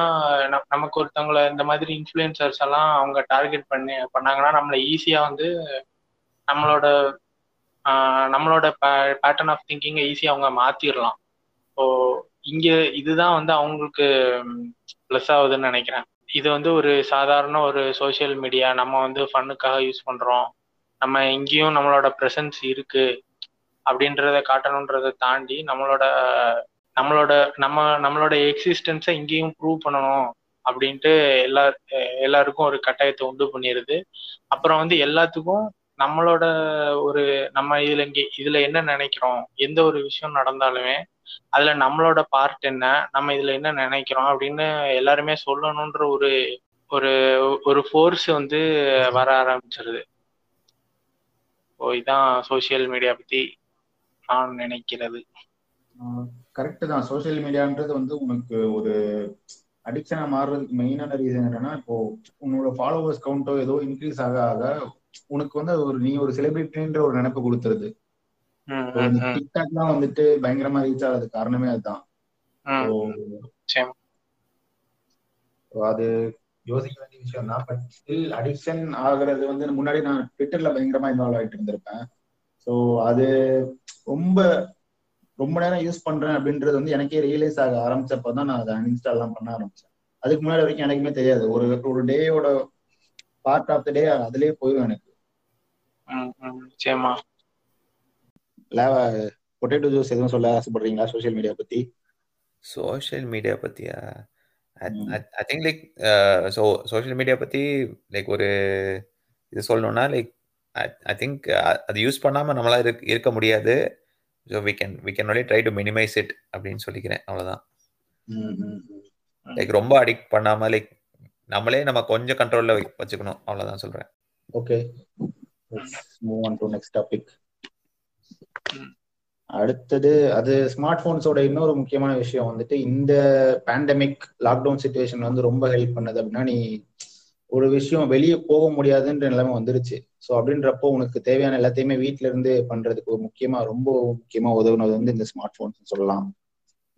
நம்- 0.50 0.68
நமக்கு 0.70 1.00
ஒருத்தவங்கள 1.02 1.50
இந்த 1.52 1.64
மாதிரி 1.64 1.92
இன்ஃப்ளூயன்சர்ஸ் 2.00 2.62
எல்லாம் 2.62 2.90
அவங்க 2.96 3.20
டார்கெட் 3.28 3.66
பண்ணி 3.68 3.96
பண்ணாங்கன்னா 4.16 4.52
நம்மள 4.58 4.78
ஈஸியா 4.92 5.22
வந்து 5.22 5.48
நம்மளோட 6.48 6.88
நம்மளோட 8.34 8.68
பேட்டர்ன் 9.24 9.52
ஆஃப் 9.52 9.66
திங்கிங்கை 9.70 10.04
ஈஸியா 10.12 10.32
அவங்க 10.32 10.50
மாத்திரலாம். 10.60 11.18
ஸோ 11.78 11.84
இங்க 12.44 12.68
இதுதான் 12.94 13.34
வந்து 13.34 13.54
அவங்களுக்கு 13.54 14.06
ப்ளஸ் 15.10 15.30
ஆகுதுன்னு 15.36 15.70
நினைக்கிறேன். 15.70 16.06
இது 16.36 16.48
வந்து 16.50 16.70
ஒரு 16.74 16.92
சாதாரண 17.12 17.58
ஒரு 17.62 17.82
சோஷியல் 17.94 18.36
மீடியா 18.36 18.68
நம்ம 18.74 18.94
வந்து 19.02 19.22
ஃபன்னுக்காக 19.24 19.78
யூஸ் 19.86 20.06
பண்றோம். 20.10 20.48
நம்ம 21.02 21.24
இங்கேயும் 21.32 21.76
நம்மளோட 21.78 22.08
ப்ரெசன்ஸ் 22.20 22.60
இருக்கு. 22.72 23.06
அப்படின்றத 23.86 24.38
காட்டணுன்றதை 24.50 25.12
தாண்டி 25.18 25.58
நம்மளோட 25.64 26.04
நம்மளோட 26.98 27.34
நம்ம 27.56 27.80
நம்மளோட 28.00 28.34
எக்ஸிஸ்டன்ஸை 28.50 29.14
இங்கேயும் 29.20 29.56
ப்ரூவ் 29.60 29.84
பண்ணணும் 29.86 30.28
அப்படின்ட்டு 30.66 31.12
எல்லா 31.42 31.64
எல்லாருக்கும் 32.26 32.68
ஒரு 32.68 32.78
கட்டாயத்தை 32.88 33.24
உண்டு 33.24 33.46
பண்ணிடுது 33.54 33.98
அப்புறம் 34.48 34.78
வந்து 34.78 34.96
எல்லாத்துக்கும் 35.08 35.66
நம்மளோட 36.00 36.46
ஒரு 37.04 37.24
நம்ம 37.52 37.78
இதுல 37.80 38.06
இங்கே 38.06 38.24
இதுல 38.38 38.62
என்ன 38.62 38.80
நினைக்கிறோம்? 38.94 39.42
எந்த 39.66 39.80
ஒரு 39.84 40.00
விஷயம் 40.02 40.36
நடந்தாலுமே 40.36 40.96
அதுல 41.50 41.74
நம்மளோட 41.84 42.22
பார்ட் 42.30 42.66
என்ன 42.72 42.86
நம்ம 43.12 43.34
இதுல 43.38 43.56
என்ன 43.60 43.72
நினைக்கிறோம் 43.84 44.30
அப்படின்னு 44.32 44.68
எல்லாருமே 45.00 45.36
சொல்லணுன்ற 45.46 46.02
ஒரு 46.16 46.32
ஒரு 46.92 47.12
ஒரு 47.66 47.82
ஃபோர்ஸ் 47.88 48.26
வந்து 48.38 48.60
வர 49.18 49.30
ஆரம்பிச்சிருது. 49.42 50.02
ஓ 51.80 51.94
இதான் 52.00 52.28
சோசியல் 52.50 52.86
மீடியா 52.94 53.14
பத்தி 53.14 53.42
நான் 54.30 54.60
நினைக்கிறது. 54.62 55.20
கரெக்ட் 56.58 56.86
தான். 56.92 57.06
சோசியல் 57.10 57.42
மீடியான்றது 57.46 57.92
வந்து 58.00 58.14
உனக்கு 58.26 58.58
ஒரு 58.78 58.94
அடிக்ஷனா 59.86 60.26
மாறுறதுக்கு 60.34 60.76
மெயினான 60.80 61.18
ரீசன் 61.22 61.48
என்னன்னா 61.50 61.72
இப்போ 61.80 61.96
உன்னோட 62.46 62.70
ஃபாலோவர்ஸ் 62.78 63.24
கவுண்டோ 63.26 63.54
ஏதோ 63.66 63.76
இன்க்ரீஸ் 63.88 64.22
ஆக 64.26 64.38
ஆக 64.46 64.64
உனக்கு 65.36 65.60
வந்து 65.60 65.74
அது 65.76 65.84
ஒரு 65.90 66.00
நீ 66.06 66.12
ஒரு 66.24 66.32
செலிபிரிட்டின்ற 66.38 67.00
ஒரு 67.08 67.16
நினைப்பு 67.20 67.42
கொடுத்துருது. 67.42 67.90
ம், 68.68 68.86
இப்போ 68.88 69.00
ம், 69.02 69.08
இந்த 69.08 69.20
ம், 69.22 69.34
டிக்டாக்லாம் 69.36 69.92
வந்துட்டு 69.92 70.24
பயங்கரமா 70.44 70.80
ரீச் 70.84 71.06
ஆகிறதுக்கு 71.06 71.30
காரணமே 71.30 71.68
அதுதான். 71.68 72.02
அது 75.72 76.06
யோசிக்க 76.66 76.96
வேண்டிய 77.00 77.20
விஷயம் 77.22 77.48
தான். 77.48 77.66
பட் 77.68 77.82
ஸ்டில் 77.90 78.30
அடிக்ஷன் 78.32 78.84
ஆகுறது 79.04 79.44
வந்து 79.48 79.66
முன்னாடி 79.80 80.02
நான் 80.02 80.32
ட்விட்டர்ல 80.36 80.70
பயங்கரமா 80.70 81.10
இன்வால்வ் 81.14 81.38
ஆயிட்டு 81.38 81.58
இருந்திருப்பேன். 81.58 82.04
ஸோ 82.68 82.74
அது 83.04 83.26
ரொம்ப 84.06 84.40
ரொம்ப 85.40 85.56
நேரம் 85.60 85.84
யூஸ் 85.86 86.06
பண்றேன் 86.06 86.36
அப்படின்றது 86.38 86.74
வந்து 86.74 86.92
எனக்கே 86.92 87.22
ரியலைஸ் 87.22 87.60
ஆக 87.60 87.74
ஆரம்பிச்சப்போ 87.88 88.34
தான் 88.34 88.46
நான் 88.46 88.60
அதை 88.60 88.74
அன்இன்ஸ்டால் 88.76 89.16
எல்லாம் 89.16 89.34
பண்ண 89.34 89.50
ஆரம்பிச்சேன். 89.58 89.92
அதுக்கு 90.24 90.44
முன்னாடி 90.44 90.64
வரைக்கும் 90.64 90.86
எனக்குமே 90.88 91.12
தெரியாது. 91.12 91.44
ஒரு 91.52 91.66
ஒரு 91.84 92.04
டேயோட 92.06 92.48
பார்ட் 93.42 93.72
ஆஃப் 93.72 93.86
த 93.86 93.92
டே 93.92 94.04
அதுலயே 94.20 94.54
போயிடும் 94.62 94.86
எனக்கு. 94.86 95.10
நிச்சயமா. 96.64 97.12
பொட்டேட்டோ 98.72 99.90
ஜூஸ் 99.94 100.14
எதுவும் 100.14 100.28
சொல்ல 100.28 100.62
ஆசைப்படுறீங்களா 100.62 101.06
சோஷியல் 101.06 101.34
மீடியா 101.34 101.54
பத்தி? 101.58 101.96
சோஷியல் 102.60 103.26
மீடியா 103.26 103.54
பத்தியா. 103.54 104.26
I 104.78 105.44
think 105.50 105.66
like 105.68 105.82
so 106.50 106.86
social 106.86 107.16
media 107.16 107.36
பத்தி 107.36 107.62
லைக் 108.12 108.26
ஒரு 108.26 108.48
இது 109.50 109.62
சொல்லணும்னா 109.68 110.06
லைக் 110.16 110.32
ஐ 111.04 111.16
திங்க் 111.16 111.52
அது 111.88 112.00
யூஸ் 112.00 112.24
பண்ணாம 112.24 112.56
நம்மளால 112.58 112.80
இருக்க 112.80 113.06
இருக்க 113.06 113.32
முடியாது. 113.32 114.04
So 114.48 114.58
we 114.68 114.74
can 114.82 114.96
we 115.06 115.12
can 115.12 115.30
only 115.32 115.46
try 115.52 115.64
to 115.64 115.72
minimise 115.72 116.18
it 116.18 116.34
அப்படின்னு 116.58 116.86
சொல்லிக்கிறேன். 116.88 117.62
ம். 118.28 118.82
லைக் 119.48 119.72
ரொம்ப 119.72 120.04
அடிக்ட் 120.04 120.28
பண்ணாம 120.32 120.70
லைக் 120.74 120.92
நம்மளே 121.46 121.84
நம்ம 121.84 122.02
கொஞ்சம் 122.02 122.38
கண்ட்ரோல்ல 122.38 122.92
வச்சுக்கணும். 122.98 123.40
அவ்வளவுதான் 123.46 123.78
சொல்றேன். 123.78 124.08
Okay 124.54 124.92
move 126.28 126.46
on 126.46 126.58
to 126.58 126.74
next 126.74 126.96
topic. 126.98 127.28
அடுத்தது 129.50 130.12
அது 130.32 130.54
ஸ்மார்ட் 130.74 131.04
போன்ஸோட 131.04 131.40
இன்னொரு 131.44 131.74
முக்கியமான 131.76 132.12
விஷயம் 132.18 132.50
வந்துட்டு 132.52 132.76
இந்த 132.88 133.12
பேண்டமிக் 133.68 134.24
லாக்டவுன் 134.44 134.82
சுச்சுவேஷன் 134.84 135.28
வந்து 135.28 135.42
ரொம்ப 135.42 135.66
ஹெல்ப் 135.68 135.96
பண்ணது 135.98 136.20
அப்படின்னா 136.22 136.44
நீ 136.44 136.58
ஒரு 137.52 137.68
விஷயம் 137.70 138.08
வெளியே 138.08 138.38
போக 138.48 138.64
முடியாதுன்ற 138.72 139.26
நிலைமை 139.30 139.52
வந்துருச்சு. 139.54 139.98
ஸோ 140.22 140.32
அப்படின்றப்போ 140.38 140.88
உனக்கு 140.92 141.18
தேவையான 141.22 141.58
எல்லாத்தையுமே 141.60 141.96
வீட்ல 141.98 142.28
இருந்து 142.28 142.54
பண்றதுக்கு 142.70 143.14
ஒரு 143.14 143.22
முக்கியமா 143.28 143.60
ரொம்ப 143.66 143.88
முக்கியமா 144.14 144.52
உதவுனது 144.60 144.94
வந்து 144.98 145.14
இந்த 145.14 145.28
ஸ்மார்ட் 145.32 145.58
போன்ஸ் 145.60 145.92
சொல்லலாம். 145.94 146.28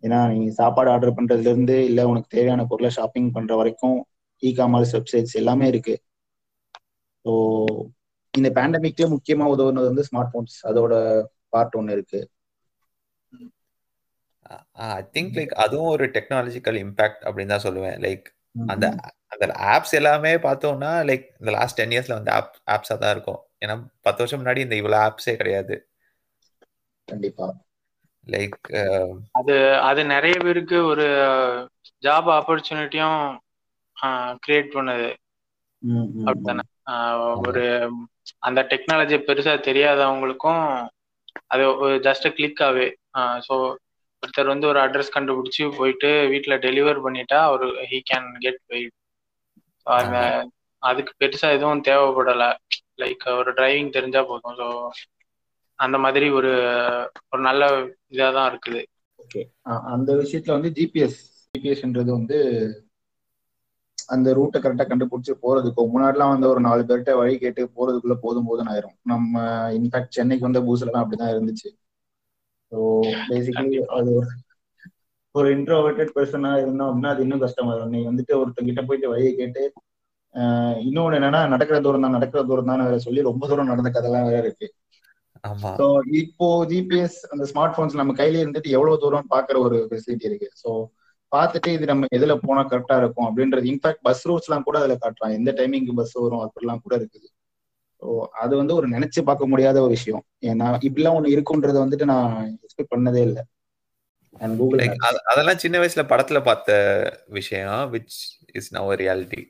ஏன்னா 0.02 0.18
நீ 0.32 0.40
சாப்பாடு 0.52 0.90
ஆர்டர் 0.90 1.16
பண்றதுல 1.16 1.52
இருந்து 1.52 1.76
இல்ல 1.84 2.00
உனக்கு 2.08 2.28
தேவையான 2.28 2.64
பொருளை 2.66 2.90
ஷாப்பிங் 2.90 3.30
பண்ற 3.32 3.52
வரைக்கும் 3.56 3.98
இ 4.42 4.50
காமர்ஸ் 4.58 4.94
வெப்சைட்ஸ் 4.96 5.36
எல்லாமே 5.36 5.66
இருக்கு. 5.68 5.94
ஸோ 7.24 7.32
இந்த 8.34 8.48
பேண்டமிக்ல 8.56 9.06
முக்கியமா 9.14 9.44
உதவுனது 9.54 9.90
வந்து 9.90 10.06
ஸ்மார்ட் 10.08 10.32
போன்ஸ் 10.34 10.58
அதோட 10.70 10.94
பார்ட் 11.54 11.76
ஒன்று 11.78 11.96
இருக்கு. 11.96 12.20
ஐ 14.96 15.02
திங்க் 15.14 15.34
லைக் 15.38 15.54
அதுவும் 15.64 15.92
ஒரு 15.94 16.04
டெக்னாலஜிக்கல் 16.16 16.78
இம்பாக்ட் 16.84 17.22
அப்படின்னு 17.26 17.52
தான் 17.54 17.66
சொல்லுவேன். 17.66 17.96
லைக் 18.06 18.26
அந்த 18.72 18.86
அந்த 19.32 19.46
ஆப்ஸ் 19.72 19.94
எல்லாமே 19.98 20.32
பார்த்தோம்னா 20.44 20.92
லைக் 21.08 21.24
இந்த 21.40 21.50
லாஸ்ட் 21.56 21.78
டென் 21.80 21.92
இயர்ஸ்ல 21.94 22.16
வந்து 22.18 22.32
ஆப் 22.36 22.54
ஆப்ஸா 22.74 22.94
தான் 23.02 23.14
இருக்கும். 23.16 23.40
ஏன்னா 23.62 23.74
பத்து 24.06 24.22
வருஷம் 24.22 24.40
முன்னாடி 24.40 24.60
இந்த 24.66 24.76
இவ்வளவு 24.80 25.02
ஆப்ஸே 25.06 25.34
கிடையாது. 25.40 25.76
கண்டிப்பா. 27.08 27.46
லைக் 28.26 28.58
அது 29.38 29.54
அது 29.88 30.00
நிறைய 30.14 30.36
பேருக்கு 30.44 30.78
ஒரு 30.84 31.06
ஜாப் 32.02 32.28
ஆப்பர்ச்சுனிட்டியும் 32.36 33.20
கிரியேட் 34.44 34.74
பண்ணுது. 34.74 35.10
அப்படித்தானே? 36.26 36.64
ஒரு 37.46 37.64
அந்த 38.42 38.60
டெக்னாலஜி 38.70 39.16
பெருசா 39.28 39.54
தெரியாதவங்களுக்கும் 39.68 40.62
அது 41.46 41.64
ஜஸ்ட் 42.06 42.26
கிளிக் 42.36 42.62
ஆவே. 42.68 42.86
ஸோ 43.46 43.54
ஒருத்தர் 44.22 44.52
வந்து 44.52 44.66
ஒரு 44.66 44.78
அட்ரஸ் 44.84 45.14
கண்டுபிடிச்சு 45.16 45.64
போயிட்டு 45.76 46.10
வீட்ல 46.32 46.54
டெலிவர் 46.64 47.04
பண்ணிட்டா 47.04 47.38
அவர் 47.48 47.66
ஹீ 47.90 47.98
கேன் 48.10 48.28
கெட் 48.38 48.60
அந்த 49.86 50.16
அதுக்கு 50.82 51.12
பெருசா 51.20 51.48
எதுவும் 51.56 51.86
தேவைப்படல. 51.88 52.44
லைக் 53.02 53.24
ஒரு 53.40 53.50
டிரைவிங் 53.58 53.94
தெரிஞ்சா 53.96 54.22
போதும். 54.30 54.56
ஸோ 54.60 54.66
அந்த 55.78 55.96
மாதிரி 56.04 56.26
ஒரு 56.38 56.52
ஒரு 57.30 57.40
நல்ல 57.42 57.64
இதாக 58.14 58.30
தான் 58.36 58.48
இருக்குது 58.50 58.80
ஓகே 59.18 59.42
அந்த 59.92 60.10
விஷயத்துல 60.20 60.56
வந்து 60.56 60.70
ஜிபிஎஸ் 60.78 61.18
ஜிபிஎஸ்ன்றது 61.54 62.10
வந்து 62.10 62.38
அந்த 64.08 64.28
ரூட்டை 64.38 64.58
கரெக்டா 64.60 64.84
கண்டுபிடிச்சு 64.86 65.32
போறதுக்கு 65.42 65.82
முன்னாடிலாம் 65.94 66.32
வந்து 66.34 66.46
ஒரு 66.52 66.60
நாலு 66.66 66.82
பேர்கிட்ட 66.88 67.14
வழி 67.20 67.34
கேட்டு 67.42 67.62
போறதுக்குள்ள 67.76 68.16
போதும் 68.24 68.48
போதும் 68.50 68.70
ஆயிரும். 68.72 68.96
நம்ம 69.12 69.34
இன்ஃபேக்ட் 69.78 70.16
சென்னைக்கு 70.18 70.46
வந்த 70.48 70.60
பூஸ்லாம் 70.66 71.02
அப்படிதான் 71.02 71.32
இருந்துச்சு. 71.34 71.68
ஸோ 72.72 72.78
பேசிக்கலி 73.28 73.78
அது 73.98 74.10
ஒரு 74.18 74.28
ஒரு 75.34 75.48
இன்ட்ரோவர்டட் 75.56 76.14
பர்சனா 76.16 76.50
இருந்தோம் 76.62 76.88
அப்படின்னா 76.88 77.12
அது 77.14 77.24
இன்னும் 77.24 77.44
கஷ்டமா 77.44 77.72
இருக்கும். 77.72 77.94
நீ 77.96 78.00
வந்துட்டு 78.10 78.32
ஒருத்தங்கிட்ட 78.40 78.82
போயிட்டு 78.88 79.12
வழியை 79.12 79.32
கேட்டு 79.34 79.62
இன்னொன்னு 80.86 81.16
என்னன்னா 81.18 81.40
நடக்கிற 81.52 81.76
தூரம் 81.84 82.04
தான் 82.04 82.14
நடக்கிற 82.16 82.40
தூரம் 82.48 82.68
தான் 82.70 82.82
வேற 82.86 82.98
சொல்லி 83.06 83.20
ரொம்ப 83.28 83.44
தூரம் 83.50 83.70
நடந்த 83.72 83.90
கதைலாம் 83.94 84.28
வேற 84.28 84.38
இருக்கு. 84.44 84.66
ஆமா. 85.44 85.70
ஸோ 85.78 85.84
இப்போ 86.20 86.46
ஜிபிஎஸ் 86.70 87.18
அந்த 87.32 87.44
ஸ்மார்ட் 87.50 87.76
போன்ஸ் 87.76 88.00
நம்ம 88.00 88.14
கையில 88.20 88.40
இருந்துட்டு 88.42 88.74
எவ்வளவு 88.76 89.02
தூரம் 89.04 89.30
பாக்குற 89.34 89.58
ஒரு 89.66 89.78
ஃபெசிலிட்டி 89.90 90.28
இருக்கு? 90.30 90.48
ஸோ 90.62 90.70
பார்த்துட்டு 91.32 91.70
இது 91.76 91.84
நம்ம 91.90 92.06
எதுல 92.16 92.34
போனா 92.44 92.62
கரெக்டா 92.70 92.96
இருக்கும் 93.02 93.26
அப்படின்றது. 93.28 93.66
இன்ஃபேக்ட் 93.72 94.04
பஸ் 94.08 94.24
ரூட்ஸ் 94.28 94.48
எல்லாம் 94.48 94.66
கூட 94.68 94.76
அதுல 94.80 94.96
காட்டுறான் 95.02 95.36
எந்த 95.38 95.52
டைமிங்க்கு 95.58 95.98
பஸ் 96.00 96.16
வரும் 96.22 96.44
அப்படிலாம் 96.46 96.84
கூட 96.86 96.94
இருக்குது. 97.00 97.28
ஸோ 98.02 98.08
அது 98.42 98.52
வந்து 98.56 98.74
ஒரு 98.78 98.88
நினைச்சு 98.88 99.20
பார்க்க 99.28 99.52
முடியாத 99.52 99.78
ஒரு 99.86 99.92
விஷயம். 99.98 100.24
ஏன்னா 100.50 100.66
இப்படிலாம் 100.88 101.16
ஒண்ணு 101.18 101.34
இருக்குன்றத 101.34 101.78
வந்துட்டு 101.84 102.10
நான் 102.12 102.34
எக்ஸ்பெக்ட் 102.64 102.94
பண்ணதே 102.94 103.22
இல்லை. 103.28 103.44
அண்ட் 104.40 104.56
கூகுள் 104.58 104.82
அதெல்லாம் 105.30 105.62
சின்ன 105.62 105.76
வயசுல 105.78 106.02
படத்துல 106.10 106.40
பார்த்த 106.48 106.72
விஷயம் 107.38 107.80
which 107.94 108.18
is 108.58 108.70
now 108.76 108.90
reality 109.02 109.42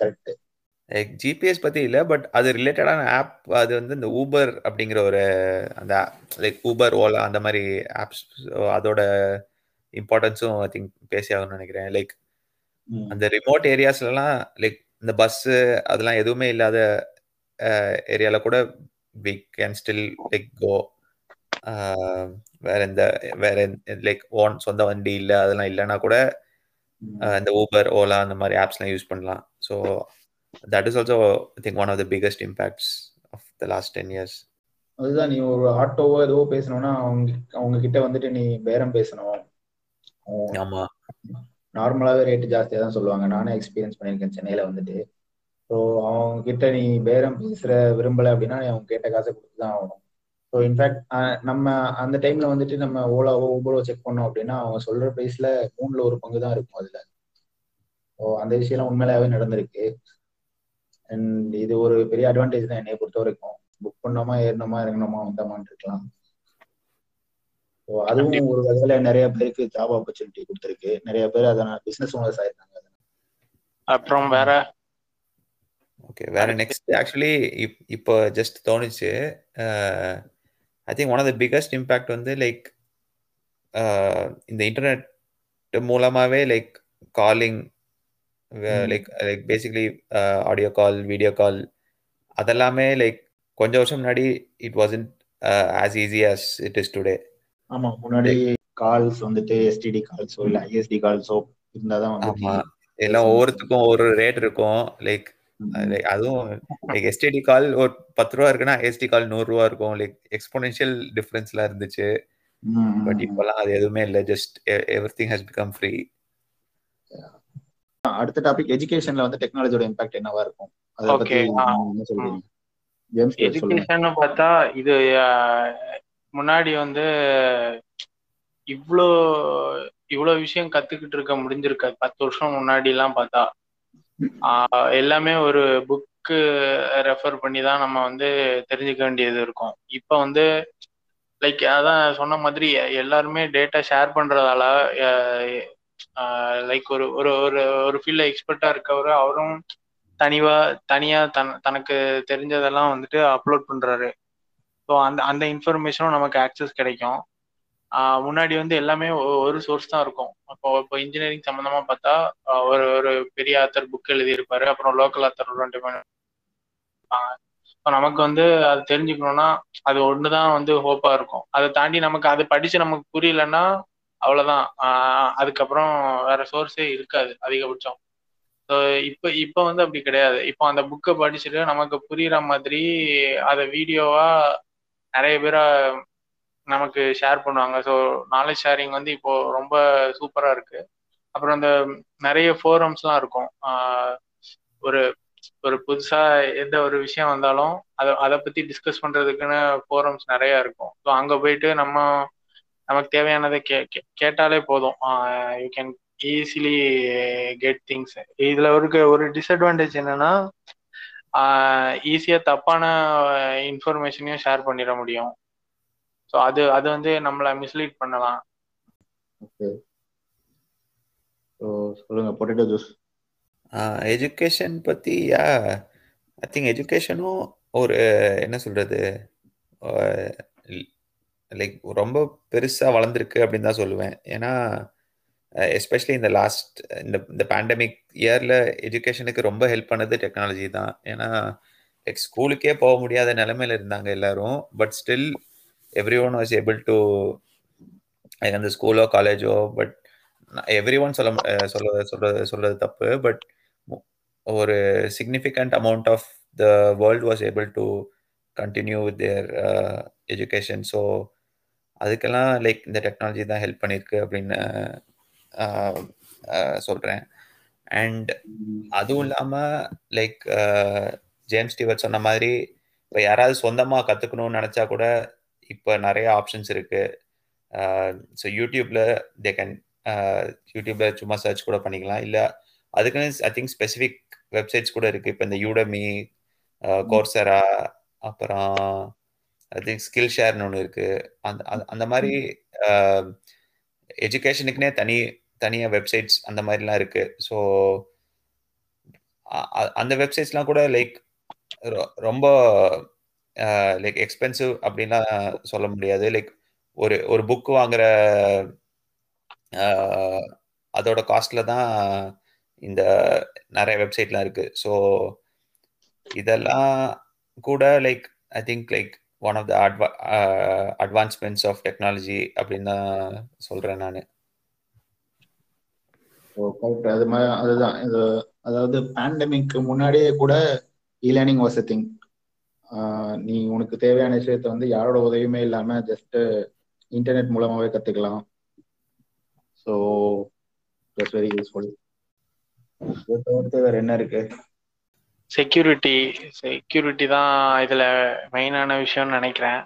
correct 0.00 0.30
GPS 1.22 1.64
பத்தி 1.64 1.80
இல்ல 1.86 1.98
பட் 2.10 2.26
அது 2.38 2.48
ரிலேட்டடான 2.58 3.00
ஆப் 3.16 3.32
அது 3.60 3.72
வந்து 3.78 3.96
இந்த 3.98 4.08
ஊபர் 4.20 4.52
அப்படிங்கிற 4.64 4.98
ஒரு 5.08 5.22
அந்த 5.76 5.94
லைக் 6.38 6.60
ஊபர் 6.70 6.94
ஓலா 7.00 7.22
அந்த 7.28 7.40
மாதிரி 7.46 7.62
ஆப்ஸ் 8.02 8.22
அதோட 8.76 9.00
இம்பார்ட்டன்ஸும் 9.94 10.56
ஐ 10.64 10.68
திங்க் 10.74 10.90
பேசி 11.14 11.34
ஆகணும்னு 11.34 11.58
நினைக்கிறேன் 11.58 11.88
லைக் 11.96 12.12
அந்த 13.12 13.24
ரிமோட் 13.36 13.64
ஏரியாஸ்லாம் 13.72 14.36
லைக் 14.64 14.78
இந்த 15.02 15.12
பஸ்ஸு 15.12 15.56
அதெல்லாம் 15.92 16.20
எதுவுமே 16.22 16.48
இல்லாத 16.48 16.78
ஏரியால 18.14 18.38
கூட 18.46 18.56
we 19.16 19.34
can 19.58 19.78
still 19.80 20.04
like 20.32 20.48
go 20.62 20.74
வேற 22.66 22.78
எந்த 22.88 23.02
வேற 23.44 23.66
லைக் 24.08 24.22
ஓன் 24.42 24.54
சொந்த 24.66 24.84
வண்டி 24.84 25.14
இல்லை 25.14 25.36
அதெல்லாம் 25.44 25.70
இல்லைன்னா 25.70 25.96
கூட 25.98 26.16
இந்த 27.40 27.50
ஊபர் 27.60 27.88
ஓலா 27.98 28.16
அந்த 28.26 28.34
மாதிரி 28.34 28.56
ஆப்ஸ்லாம் 28.62 28.92
யூஸ் 28.92 29.10
பண்ணலாம். 29.10 29.42
So 29.68 29.76
that 30.72 30.86
is 30.88 30.96
also 30.96 31.16
i 31.58 31.60
think 31.64 31.76
one 31.76 31.90
of 31.92 31.98
the 31.98 32.04
biggest 32.04 32.38
impacts 32.40 32.86
of 33.32 33.40
the 33.60 33.66
last 33.66 33.88
10 33.96 34.10
years. 34.10 34.32
அதுதான் 34.98 35.30
நீ 35.32 35.38
ஒரு 35.52 35.66
ஆட்டோவோ 35.82 36.16
ஏதோ 36.22 36.38
பேசணும்னா 36.52 36.90
அவங்க 37.02 37.32
அவங்க 37.58 37.76
கிட்ட 37.80 37.98
வந்துட்டு 38.06 38.28
நீ 38.30 38.44
பேரம் 38.58 38.94
பேசணும். 38.96 39.36
ஆமா. 40.62 40.82
நார்மலாவே 41.74 42.22
ரேட்டு 42.28 42.46
ஜாஸ்தியா 42.52 42.80
தான் 42.80 42.96
சொல்லுவாங்க. 42.96 43.26
நானே 43.26 43.50
எக்ஸ்பீரியன்ஸ் 43.58 43.98
பண்ணியிருக்கேன் 43.98 44.36
சென்னையில 44.36 44.62
வந்துட்டு. 44.68 44.96
ஸோ 45.70 45.76
அவங்க 46.08 46.42
கிட்ட 46.42 46.66
நீ 46.70 46.82
பேரம் 47.08 47.38
பேசுற 47.40 47.72
விரும்பல 47.98 48.32
அப்படின்னா 48.34 48.58
நீ 48.60 48.66
அவங்க 48.66 48.86
கேட்ட 48.86 49.08
காசை 49.10 49.30
கொடுத்து 49.32 49.62
தான் 49.62 49.74
ஆகணும். 49.76 50.00
ஸோ 50.52 50.58
இன்ஃபேக்ட் 50.68 51.00
நம்ம 51.42 51.64
அந்த 52.02 52.16
டைம்ல 52.18 52.46
வந்துட்டு 52.52 52.76
நம்ம 52.76 53.00
ஓலாவோ 53.16 53.48
ஊபரோ 53.56 53.80
செக் 53.88 54.06
பண்ணோம் 54.06 54.28
அப்படின்னா 54.28 54.56
அவங்க 54.60 54.78
சொல்ற 54.86 55.08
பிரைஸ்ல 55.16 55.48
மூணுல 55.78 56.02
ஒரு 56.08 56.18
பங்கு 56.18 56.40
தான் 56.40 56.54
இருக்கும் 56.56 56.80
அதுல. 56.82 56.98
ஸோ 58.20 58.24
அந்த 58.42 58.54
விஷயம்லாம் 58.56 58.90
உண்மையிலாவே 58.92 59.26
நடந்திருக்கு. 59.34 59.84
அண்ட் 61.10 61.54
இது 61.54 61.74
ஒரு 61.78 61.96
பெரிய 62.12 62.26
அட்வான்டேஜ் 62.32 62.70
தான் 62.70 62.80
என்னைய 62.82 62.96
பொறுத்த 63.00 63.18
வரைக்கும் 63.18 63.54
புக் 63.84 64.02
பண்ணோமா 64.06 64.34
ஏறினோமா 64.46 64.78
இறங்கணுமா 64.84 65.20
வந்தோமான்னு 65.26 65.68
இருக்கலாம். 65.70 66.02
அதுவும் 68.10 68.48
ஒரு 68.52 68.62
வகையில 68.68 68.94
நிறைய 69.08 69.26
பேருக்கு 69.36 69.64
ஜாப் 69.74 69.92
ஆப்பர்ச்சுனிட்டி 69.96 70.42
கொடுத்துருக்கு. 70.48 70.90
நிறைய 71.08 71.24
பேர் 71.34 71.50
அதை 71.50 71.64
பிசினஸ் 71.86 72.16
ஓனர்ஸ் 72.16 72.40
ஆயிருக்காங்க. 72.42 72.76
அப்புறம் 73.88 74.28
வேற? 74.36 74.50
ஓகே 76.08 76.26
வேற 76.36 76.48
நெக்ஸ்ட் 76.54 76.90
ஆக்சுவலி 76.98 77.32
இப்போ 77.96 78.14
ஜஸ்ட் 78.38 78.58
தோணுச்சு. 78.68 79.10
I 80.88 80.94
think 80.98 81.12
one 81.14 81.20
of 81.22 81.30
the 81.30 81.34
biggest 81.42 81.74
impact 81.78 82.12
வந்து 82.16 82.34
லைக் 82.42 82.66
இந்த 84.44 84.62
இன்டர்நெட் 84.68 85.04
மூலமாவே 85.72 86.42
like 86.52 86.70
calling 87.20 87.58
like 88.92 89.08
like 89.28 89.42
basically 89.50 89.86
audio 90.50 90.70
call 90.70 90.98
video 91.04 91.32
call 91.32 91.58
அதெல்லாமே 92.42 92.86
லைக் 93.02 93.18
கொஞ்சம் 93.60 93.80
வருஷம் 93.80 94.00
முன்னாடி 94.00 94.26
it 94.66 94.78
wasn't 94.80 95.06
as 95.82 95.98
easy 96.04 96.22
as 96.32 96.46
it 96.68 96.78
is 96.82 96.94
today 96.96 97.16
ஆமா 97.70 97.88
முன்னாடி 98.02 98.32
கால்ஸ் 98.80 99.20
வந்துட்டு 99.26 99.56
எஸ்டிடி 99.70 100.00
கால்ஸோ 100.08 100.42
இல்ல 100.48 100.58
ஐஎஸ்டி 100.68 100.98
கால்ஸோ 101.04 101.36
இருந்தாதான் 101.74 102.14
ஆமா. 102.28 102.54
எல்லாம் 102.98 103.28
ஒவ்வொருத்துக்கும் 103.30 103.88
ஒரு 103.90 104.04
ரேட் 104.20 104.38
இருக்கும். 104.42 104.80
லைக் 105.06 105.28
அதுவும் 106.12 106.42
லைக் 106.90 107.06
எஸ்டிடி 107.10 107.40
கால் 107.48 107.66
ஒரு 107.80 107.90
பத்து 108.18 108.36
ரூபா 108.36 108.48
இருக்குன்னா 108.50 108.76
எஸ்டி 108.88 109.06
கால் 109.12 109.30
நூறு 109.32 109.46
ரூபா 109.50 109.64
இருக்கும். 109.70 109.94
லைக் 110.00 110.16
எக்ஸ்போனென்ஷியல் 110.36 110.94
டிஃபரன்ஸ்லாம் 111.16 111.68
இருந்துச்சு. 111.70 112.08
பட் 113.06 113.20
இப்போலாம் 113.26 113.60
அது 113.62 113.70
எதுவுமே 113.78 114.02
இல்லை. 114.08 114.22
Just 114.30 114.54
everything 115.18 115.32
has 115.34 115.46
become 115.50 115.74
free 115.76 115.92
அடுத்த 118.04 118.40
டாபிக் 118.46 118.72
எஜுகேஷன்ல 118.74 119.24
வந்து 119.26 119.40
டெக்னாலஜியோட 119.42 119.84
இம்பாக்ட் 119.88 120.18
என்னவா 120.18 120.42
இருக்கும்? 120.44 120.70
அதை 120.98 121.16
பத்தி 121.16 121.36
என்ன 121.40 122.04
சொல்றீங்க? 122.10 122.38
எஜுகேஷன் 123.46 124.06
பார்த்தா 124.20 124.48
இது 124.80 124.94
முன்னாடி 126.34 126.72
வந்து 126.82 127.04
இவ்வளோ 128.68 129.06
இவ்வளோ 130.14 130.32
விஷயம் 130.40 130.72
கத்துக்கிட்டு 130.74 131.16
இருக்க 131.18 131.34
முடிஞ்சிருக்காது. 131.36 131.94
பத்து 131.98 132.20
வருஷம் 132.24 132.56
முன்னாடி 132.58 132.88
எல்லாம் 132.94 133.16
பார்த்தா 133.18 133.42
எல்லாமே 135.00 135.32
ஒரு 135.46 135.62
புக்கு 135.88 136.38
ரெஃபர் 137.08 137.36
பண்ணி 137.42 137.60
தான் 137.62 137.82
நம்ம 137.84 137.96
வந்து 138.08 138.28
தெரிஞ்சுக்க 138.70 139.02
வேண்டியது 139.06 139.38
இருக்கும். 139.46 139.74
இப்போ 139.98 140.14
வந்து 140.24 140.44
லைக் 141.42 141.62
அதான் 141.72 142.02
சொன்ன 142.20 142.38
மாதிரி 142.44 142.68
எல்லாருமே 143.02 143.42
டேட்டா 143.56 143.80
ஷேர் 143.90 144.14
பண்றதால 144.16 144.62
லைக் 146.70 146.88
ஒரு 146.96 147.06
ஒரு 147.18 147.30
ஒரு 147.46 147.60
ஒரு 147.88 147.98
ஃபீல்ட்ல 148.02 148.28
எக்ஸ்பர்ட்டா 148.30 148.68
இருக்கவர் 148.74 149.10
அவரும் 149.18 149.54
தனிவா 150.20 150.56
தனியா 150.86 151.20
தன் 151.36 151.52
தனக்கு 151.60 151.96
தெரிஞ்சதெல்லாம் 152.30 152.92
வந்துட்டு 152.92 153.18
அப்லோட் 153.34 153.68
பண்றாரு. 153.70 154.08
ஸோ 154.88 154.92
அந்த 155.06 155.20
அந்த 155.30 155.44
இன்ஃபர்மேஷனும் 155.54 156.16
நமக்கு 156.16 156.38
ஆக்சஸ் 156.46 156.78
கிடைக்கும். 156.80 157.18
முன்னாடி 158.26 158.54
வந்து 158.60 158.74
எல்லாமே 158.82 159.06
ஒரு 159.46 159.58
சோர்ஸ் 159.66 159.90
தான் 159.92 160.02
இருக்கும். 160.06 160.32
அப்போ 160.52 160.68
இப்போ 160.82 160.96
இன்ஜினியரிங் 161.04 161.46
சம்மந்தமாக 161.48 161.84
பார்த்தா 161.90 162.14
ஒரு 162.70 162.84
ஒரு 162.98 163.12
பெரிய 163.38 163.54
ஆத்தர் 163.64 163.90
புக் 163.92 164.12
எழுதியிருப்பாரு. 164.14 164.64
அப்புறம் 164.72 164.96
லோக்கல் 165.00 165.26
ஆத்தர் 165.28 165.60
ரெண்டு 165.64 165.80
பேர் 165.84 166.00
இப்போ 167.74 167.90
நமக்கு 167.96 168.20
வந்து 168.26 168.44
அது 168.70 168.80
தெரிஞ்சுக்கணும்னா 168.90 169.46
அது 169.90 169.98
ஒன்று 170.08 170.28
தான் 170.36 170.50
வந்து 170.56 170.72
ஹோப்பாக 170.86 171.16
இருக்கும். 171.18 171.44
அதை 171.56 171.66
தாண்டி 171.78 171.98
நமக்கு 172.06 172.28
அது 172.32 172.42
படித்து 172.52 172.82
நமக்கு 172.84 173.04
புரியலன்னா 173.16 173.62
அவ்வளோதான் 174.22 174.64
அதுக்கப்புறம் 175.40 175.92
வேற 176.28 176.40
சோர்ஸே 176.52 176.86
இருக்காது 176.96 177.32
அதிகபட்சம். 177.46 177.98
ஸோ 178.68 178.76
இப்போ 179.10 179.28
இப்போ 179.44 179.60
வந்து 179.68 179.84
அப்படி 179.84 180.00
கிடையாது. 180.08 180.38
இப்போ 180.50 180.64
அந்த 180.70 180.82
புக்கை 180.90 181.12
படிச்சுட்டு 181.22 181.60
நமக்கு 181.72 181.96
புரியுற 182.10 182.36
மாதிரி 182.50 182.82
அதை 183.50 183.64
வீடியோவாக 183.76 184.56
நிறைய 185.14 185.36
பேரை 185.40 185.62
நமக்கு 186.68 187.02
ஷேர் 187.20 187.44
பண்ணுவாங்க. 187.44 187.76
ஸோ 187.88 187.94
நாலேஜ் 188.36 188.62
ஷேரிங் 188.64 188.92
வந்து 188.98 189.10
இப்போ 189.16 189.32
ரொம்ப 189.58 189.74
சூப்பராக 190.18 190.56
இருக்கு. 190.56 190.80
அப்புறம் 191.34 191.56
இந்த 191.58 191.70
நிறைய 192.26 192.48
ஃபோரம்ஸ்லாம் 192.60 193.20
இருக்கும். 193.22 193.48
ஒரு 194.82 195.00
ஒரு 195.66 195.76
புதுசா 195.86 196.20
எந்த 196.62 196.76
ஒரு 196.86 196.96
விஷயம் 196.98 197.30
வந்தாலும் 197.32 197.74
அதை 198.00 198.12
அதை 198.24 198.36
பத்தி 198.38 198.60
டிஸ்கஸ் 198.70 199.02
பண்றதுக்குன்னு 199.04 199.60
ஃபோரம்ஸ் 199.86 200.26
நிறையா 200.32 200.58
இருக்கும். 200.64 200.92
ஸோ 201.04 201.08
அங்க 201.20 201.34
போயிட்டு 201.38 201.68
நம்ம 201.74 201.96
நமக்கு 202.88 203.10
தேவையானதை 203.16 203.58
கே 203.60 203.78
கேட்டாலே 204.14 204.58
போதும். 204.70 204.96
You 205.62 205.68
can 205.76 205.90
easily 206.34 206.76
get 207.64 207.82
things 207.90 208.16
இதுல 208.48 208.68
இருக்க 208.76 208.98
ஒரு 209.14 209.24
டிஸ்அட்வான்டேஜ் 209.36 209.94
என்னன்னா 210.02 210.30
ஈஸியா 212.12 212.38
தப்பான 212.48 212.84
இன்ஃபர்மேஷனையும் 213.70 214.42
ஷேர் 214.44 214.66
பண்ணிட 214.68 214.92
முடியும். 215.00 215.32
ஸோ 216.34 216.36
அது 216.46 216.62
அது 216.76 216.86
வந்து 216.94 217.10
நம்மளை 217.26 217.50
மிஸ்லீட் 217.62 217.94
பண்ணலாம். 218.02 218.40
ஓகே 219.40 219.68
ஸோ 221.60 221.66
சொல்லுங்க 222.00 222.32
பொட்டேட்டோ 222.40 222.66
ஜூஸ் 222.72 222.88
எஜுகேஷன் 224.12 224.76
பத்தி 224.88 225.14
யா 225.32 225.44
ஐ 226.42 226.46
திங்க் 226.52 226.70
எஜுகேஷனும் 226.72 227.40
ஒரு 227.80 227.96
என்ன 228.44 228.56
சொல்றது 228.64 229.00
லைக் 231.52 231.76
ரொம்ப 232.00 232.18
பெருசா 232.52 232.88
வளர்ந்துருக்கு 232.96 233.38
அப்படின்னு 233.44 233.68
தான் 233.68 233.80
சொல்லுவேன். 233.82 234.14
ஏன்னா 234.34 234.52
எஸ்பெஷலி 235.76 236.14
இந்த 236.18 236.30
லாஸ்ட் 236.38 236.78
இந்த 237.04 237.16
இந்த 237.32 237.44
பேண்டமிக் 237.52 237.96
இயர்ல 238.22 238.54
எஜுகேஷனுக்கு 238.88 239.48
ரொம்ப 239.48 239.64
ஹெல்ப் 239.72 239.92
பண்ணது 239.92 240.14
டெக்னாலஜி 240.24 240.66
தான். 240.78 240.92
ஏன்னா 241.12 241.28
லைக் 242.06 242.20
ஸ்கூலுக்கே 242.26 242.72
போக 242.82 242.94
முடியாத 243.04 243.30
நிலைமையில 243.40 243.76
இருந்தாங்க 243.78 244.08
எல்லாரும். 244.16 244.58
But 244.80 244.94
still 245.00 245.28
everyone 246.26 246.36
was 246.40 246.52
able 246.60 246.78
to 246.90 246.96
அந்த 248.56 248.68
ஸ்கூலோ 248.76 249.04
காலேஜோ 249.16 249.54
பட் 249.78 249.94
எவ்ரி 250.78 250.98
ஒன் 251.04 251.16
சொல்ல 251.18 251.30
சொல்ல 251.74 252.04
சொல்றது 252.12 252.42
சொல்றது 252.52 252.76
தப்பு. 252.84 253.08
பட் 253.26 253.42
ஒரு 254.46 254.76
significant 255.18 255.74
amount 255.80 256.08
of 256.14 256.26
the 256.56 256.64
world 257.02 257.26
was 257.30 257.42
able 257.50 257.68
to 257.78 257.86
continue 258.56 259.00
with 259.08 259.20
their 259.24 259.48
education 260.34 260.84
so 260.92 261.00
அதுக்கெல்லாம் 262.00 262.50
லைக் 262.66 262.82
இந்த 262.88 262.98
டெக்னாலஜி 263.06 263.44
தான் 263.52 263.62
ஹெல்ப் 263.64 263.82
பண்ணியிருக்கு 263.84 264.18
அப்படின்னு 264.24 264.58
சொல்கிறேன் 266.78 267.22
அண்ட் 268.00 268.30
அதுவும் 268.90 269.24
இல்லாமல் 269.24 269.86
லைக் 270.14 270.40
ஜேம்ஸ் 271.48 271.74
ஸ்டீவர்ட் 271.74 272.04
சொன்ன 272.04 272.18
மாதிரி 272.18 272.52
இப்போ 273.12 273.20
யாராவது 273.20 273.54
சொந்தமாக 273.54 274.06
கற்றுக்கணும்னு 274.08 274.58
நினச்சா 274.58 274.82
கூட 274.84 275.04
இப்போ 275.70 275.92
நிறைய 275.98 276.26
ஆப்ஷன்ஸ் 276.30 276.70
இருக்குது 276.74 277.16
ஸோ 278.34 278.46
யூடியூப்பில் 278.50 279.04
தே 279.42 279.52
கேன் 279.52 279.74
யூடியூப்பில் 280.76 281.16
சும்மா 281.16 281.36
சர்ச் 281.36 281.64
கூட 281.64 281.76
பண்ணிக்கலாம். 281.76 282.22
இல்லை 282.22 282.44
அதுக்குன்னு 282.94 283.44
ஐ 283.44 283.50
திங்க் 283.50 283.72
ஸ்பெசிஃபிக் 283.72 284.20
வெப்சைட்ஸ் 284.52 284.92
கூட 284.92 285.06
இருக்குது 285.10 285.32
இப்போ 285.32 285.44
இந்த 285.44 285.56
யூடமி 285.56 286.04
கோர்சரா 287.12 287.60
அப்புறம் 288.22 288.76
ஐ 289.72 289.80
திங்க் 289.80 290.04
ஸ்கில் 290.06 290.34
ஷேர்னு 290.36 290.64
ஒன்று 290.64 290.82
இருக்குது 290.84 291.24
அந்த 291.40 291.84
அந்த 291.86 292.06
மாதிரி 292.06 292.34
எஜுகேஷனுக்குனே 294.26 294.90
தனி 294.92 295.16
தனியாக 295.58 295.92
வெப்சைட்ஸ் 295.96 296.38
அந்த 296.44 296.60
மாதிரிலாம் 296.62 296.98
இருக்குது 297.00 297.32
ஸோ 297.48 297.56
அந்த 299.94 300.12
வெப்சைட்ஸ்லாம் 300.16 300.70
கூட 300.70 300.80
லைக் 300.88 301.14
ரொம்ப 302.16 302.46
லைக் 304.04 304.18
எக்ஸ்பென்சிவ் 304.24 304.72
அப்படின்லாம் 304.86 305.30
சொல்ல 305.62 305.86
முடியாது. 305.88 306.26
லைக் 306.30 306.50
ஒரு 306.98 307.16
ஒரு 307.28 307.42
புக் 307.44 307.70
வாங்குற 307.78 308.02
அதோட 310.94 311.20
காஸ்ட்ல 311.30 311.62
தான் 311.64 311.88
இந்த 312.82 313.02
நிறைய 313.68 313.96
வெப்சைட்லாம் 314.02 314.44
இருக்கு. 314.46 314.66
ஸோ 314.82 314.92
இதெல்லாம் 316.26 316.92
கூட 317.60 317.84
like 318.00 318.26
I 318.48 318.62
think 318.62 318.92
like 318.96 319.14
one 319.42 319.58
of 319.60 319.68
the 319.68 319.74
அட்வா 319.84 320.08
advancements 321.04 321.66
of 321.70 321.82
technology 321.86 322.40
அப்படின்னு 322.56 322.92
தான் 322.92 323.38
சொல்றேன் 323.68 324.02
நான். 324.04 324.20
கரெக்ட் 326.56 327.06
அது 327.14 327.26
மாதிரி 327.32 327.50
அதுதான். 327.60 327.96
இது 328.06 328.20
அதாவது 328.68 328.98
பேண்டமிக் 329.16 329.74
முன்னாடியே 329.90 330.30
கூட 330.42 330.52
இ 331.22 331.32
லேர்னிங் 331.36 331.62
வாஸ் 331.64 331.78
திங் 331.90 332.06
நீ 333.46 333.56
உனக்கு 333.74 333.96
தேவையான 334.04 334.36
விஷயத்த 334.40 334.66
வந்து 334.68 334.86
யாரோட 334.94 335.18
உதவியுமே 335.28 335.60
இல்லாம 335.66 335.98
ஜஸ்ட் 336.10 336.36
இன்டர்நெட் 337.12 337.54
மூலமாவே 337.54 337.88
கத்துக்கலாம். 337.92 338.40
ஸோ 339.86 339.92
இட்ஸ் 341.18 341.36
வெரி 341.36 341.50
யூஸ்ஃபுல் 341.54 341.88
தவிர்த்து 343.46 343.78
வேற 343.84 343.96
என்ன 344.02 344.12
இருக்கு? 344.18 344.40
செக்யூரிட்டி 345.50 346.14
செக்யூரிட்டி 346.58 347.26
தான் 347.34 347.52
இதுல 347.84 348.02
மெயினான 348.54 348.98
விஷயம்னு 349.02 349.38
நினைக்கிறேன். 349.38 349.80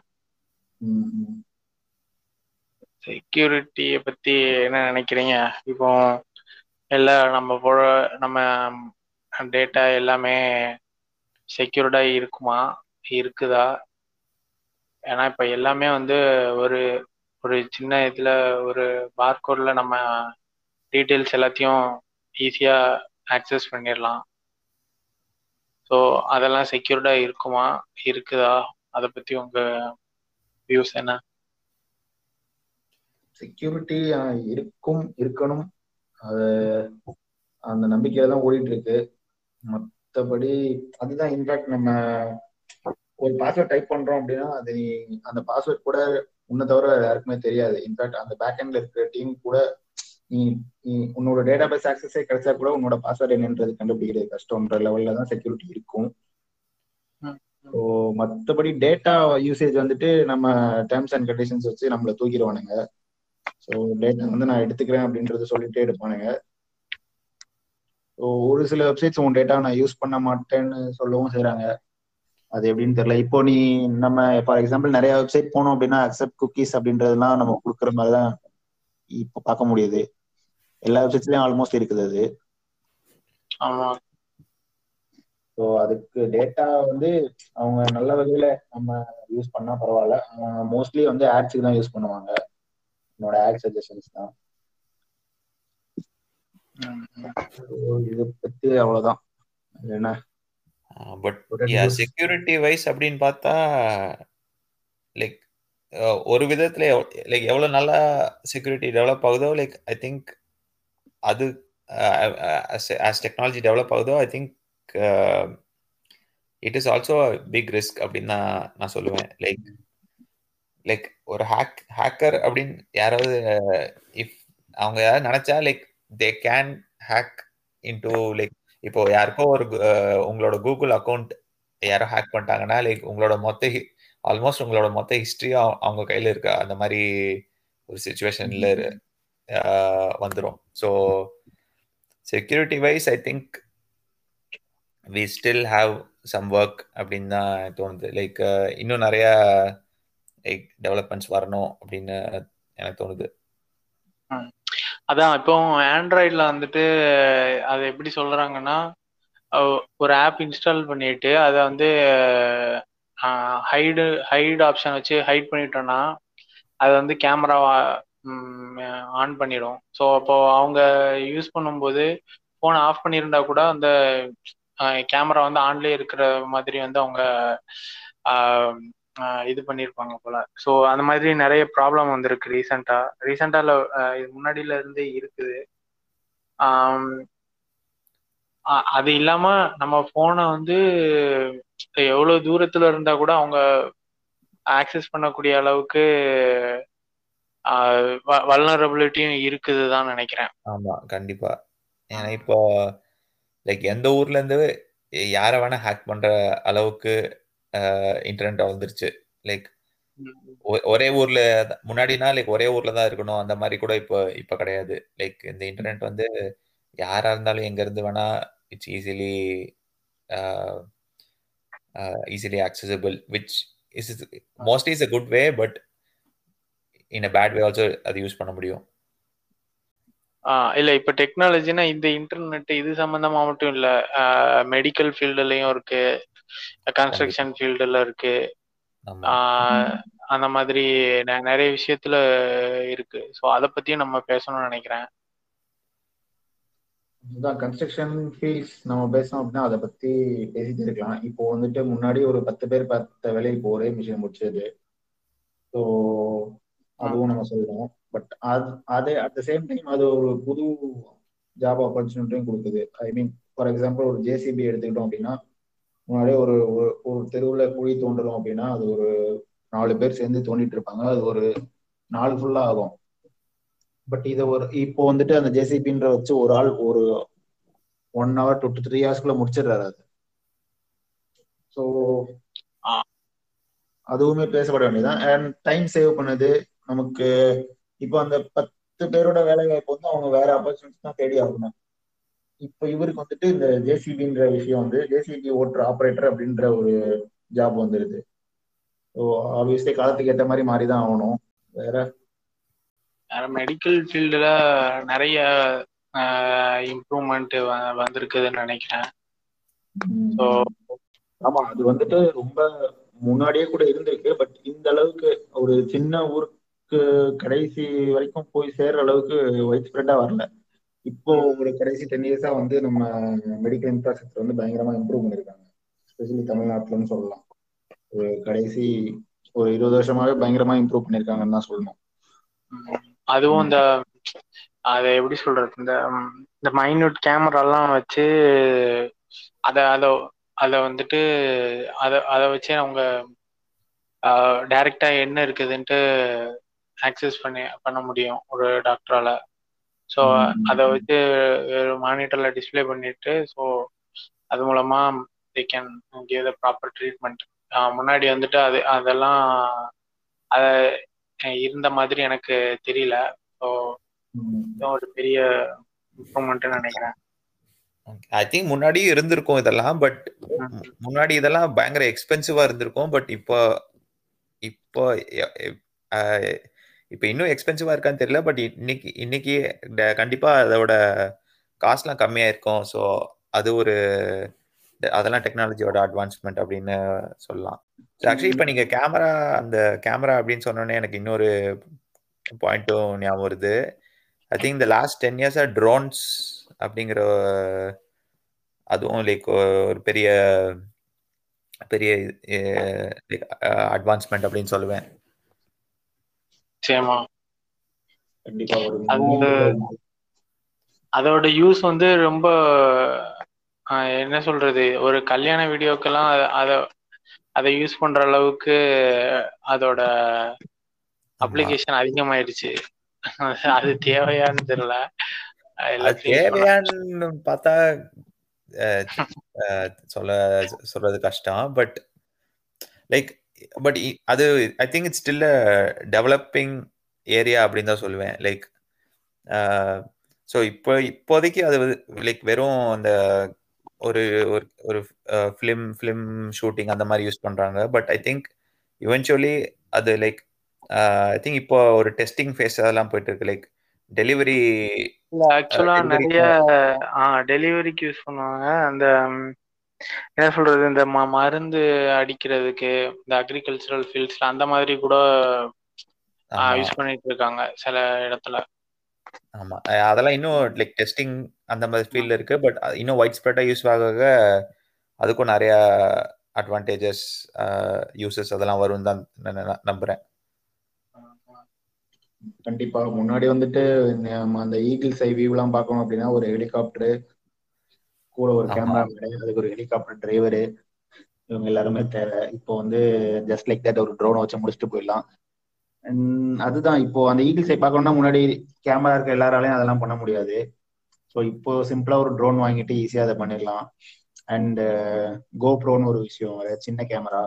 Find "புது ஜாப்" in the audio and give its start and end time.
260.45-261.81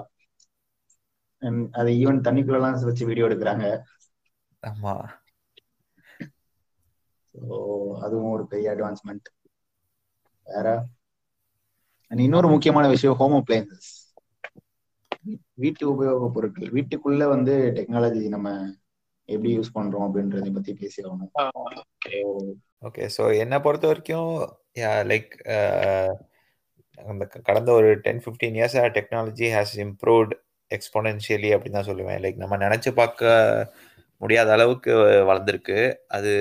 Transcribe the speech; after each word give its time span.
அதை 1.79 1.91
ஈவன் 2.01 2.25
தண்ணிக்குள்ளலாம் 2.27 2.77
வச்சு 2.89 3.09
வீடியோ 3.09 3.27
எடுக்கிறாங்க. 3.29 3.65
ஆமா. 4.63 4.93
அதுவும் 8.05 8.33
ஒரு 8.35 8.43
பெரிய 8.51 8.67
அட்வான்ஸ்மெண்ட் 8.75 9.27
வேற? 10.47 10.67
இன்னொரு 12.11 12.47
முக்கியமான 12.47 12.87
விஷயம் 12.87 13.17
ஹோம் 13.19 13.37
அப்ளையன்சஸ் 13.39 13.91
வீட்டு 15.53 15.83
உபயோக 15.91 16.27
பொருட்கள். 16.33 16.69
வீட்டுக்குள்ள 16.69 17.23
வந்து 17.27 17.53
டெக்னாலஜி 17.77 18.23
நம்ம 18.27 18.49
எப்படி 19.25 19.51
யூஸ் 19.57 19.75
பண்றோம் 19.77 20.05
அப்படின்றத 20.07 20.51
பத்தி 20.53 20.73
பேசி 20.73 21.03
ஆகணும். 21.03 21.31
ஓகே 22.87 23.03
ஸோ 23.17 23.23
என்னை 23.39 23.59
பொறுத்த 23.59 23.87
வரைக்கும் 23.87 24.31
லைக் 25.11 25.31
அந்த 26.97 27.25
கடந்த 27.25 27.69
ஒரு 27.71 27.89
ten 28.05 28.21
fifteen 28.25 28.57
years 28.59 28.77
technology 28.97 29.47
has 29.55 29.73
improved 29.85 30.33
exponentially 30.71 31.49
அப்படின்னு 31.55 31.77
தான் 31.79 31.89
சொல்லுவேன். 31.89 32.21
லைக் 32.25 32.41
நம்ம 32.43 32.57
நினைச்சு 32.57 32.91
பார்க்க 32.93 33.71
முடியாத 34.21 34.51
அளவுக்கு 34.51 34.91
வளர்ந்துருக்கு. 35.29 35.79
அது 36.07 36.33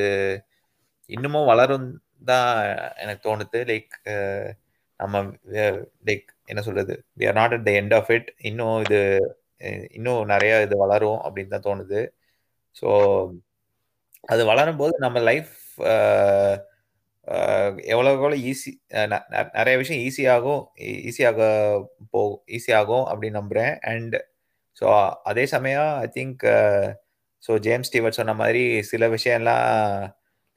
இன்னமும் 1.10 1.50
வளரும் 1.52 1.88
தான் 2.22 2.48
எனக்கு 3.02 3.22
தோணுது. 3.28 3.58
லைக் 3.72 3.94
நம்ம 5.00 5.22
லைக் 6.08 6.28
என்ன 6.46 6.60
சொல்றது? 6.62 6.94
We 7.18 7.26
are 7.30 7.38
not 7.40 7.54
at 7.56 7.66
the 7.68 7.72
end 7.80 7.94
of 7.94 8.10
it 8.16 8.28
இன்னும் 8.50 8.76
இது 8.84 9.00
இன்னும் 9.90 10.22
நிறைய 10.26 10.54
இது 10.62 10.76
வளரும் 10.76 11.20
அப்படின்னு 11.26 11.54
தான் 11.56 11.66
தோணுது. 11.68 12.00
ஸோ 12.76 12.88
அது 14.24 14.42
வளரும் 14.44 14.80
போது 14.82 14.94
நம்ம 14.98 15.18
லைஃப் 15.30 15.52
எவ்வளோக்கு 17.92 18.20
எவ்வளோ 18.20 18.38
ஈஸி 18.50 18.70
நிறைய 19.58 19.74
விஷயம் 19.82 20.02
ஈஸியாகும் 20.06 20.62
ஈஸியாக 21.08 21.40
e-, 21.68 22.10
போகும் 22.12 22.40
ஈஸியாகும் 22.56 23.06
அப்படின்னு 23.10 23.38
நம்புகிறேன் 23.40 23.74
அண்ட் 23.92 24.16
ஸோ 24.76 24.86
அதே 25.30 25.44
சமயம் 25.46 25.90
I 26.04 26.08
think 26.16 26.42
so 27.42 27.52
James 27.66 27.88
Stewart 27.88 28.18
சொன்ன 28.18 28.34
மாதிரி 28.34 28.64
சில 28.82 29.08
விஷயம்லாம் 29.08 29.64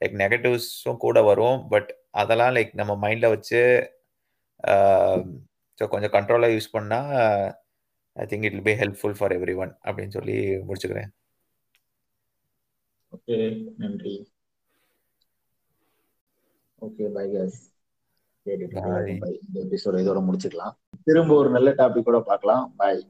லைக் 0.00 0.14
நெகட்டிவ்ஸும் 0.22 1.02
கூட 1.04 1.18
வரும். 1.30 1.58
பட் 1.72 1.90
அதெல்லாம் 2.22 2.54
லைக் 2.56 2.72
நம்ம 2.80 2.92
மைண்டில் 3.04 3.32
வச்சு 3.34 3.62
ஸோ 5.78 5.86
கொஞ்சம் 5.94 6.14
கண்ட்ரோலாக 6.16 6.54
யூஸ் 6.56 6.74
பண்ணால் 6.76 7.14
I 8.16 8.26
think 8.30 8.46
it 8.48 8.60
be 8.68 8.74
helpful 8.82 9.16
for 9.18 9.34
everyone 9.64 9.72
அப்படின்னு 9.86 10.16
சொல்லி 10.18 10.36
முடிச்சுக்கிறேன். 10.68 11.10
ஓகே 13.12 13.36
நன்றி. 13.82 14.16
Okay 16.82 17.06
bye 17.18 17.26
guys 17.36 17.58
Bye. 18.46 19.14
இந்த 19.46 19.56
எபிசோட 19.64 19.96
இதோட 20.02 20.20
முடிச்சுக்கலாம். 20.26 20.74
திரும்ப 21.06 21.32
ஒரு 21.40 21.50
நல்ல 21.56 21.70
டாபிக் 21.80 22.06
கூட 22.06 22.18
பார்க்கலாம். 22.28 22.62
பாய் 22.76 23.00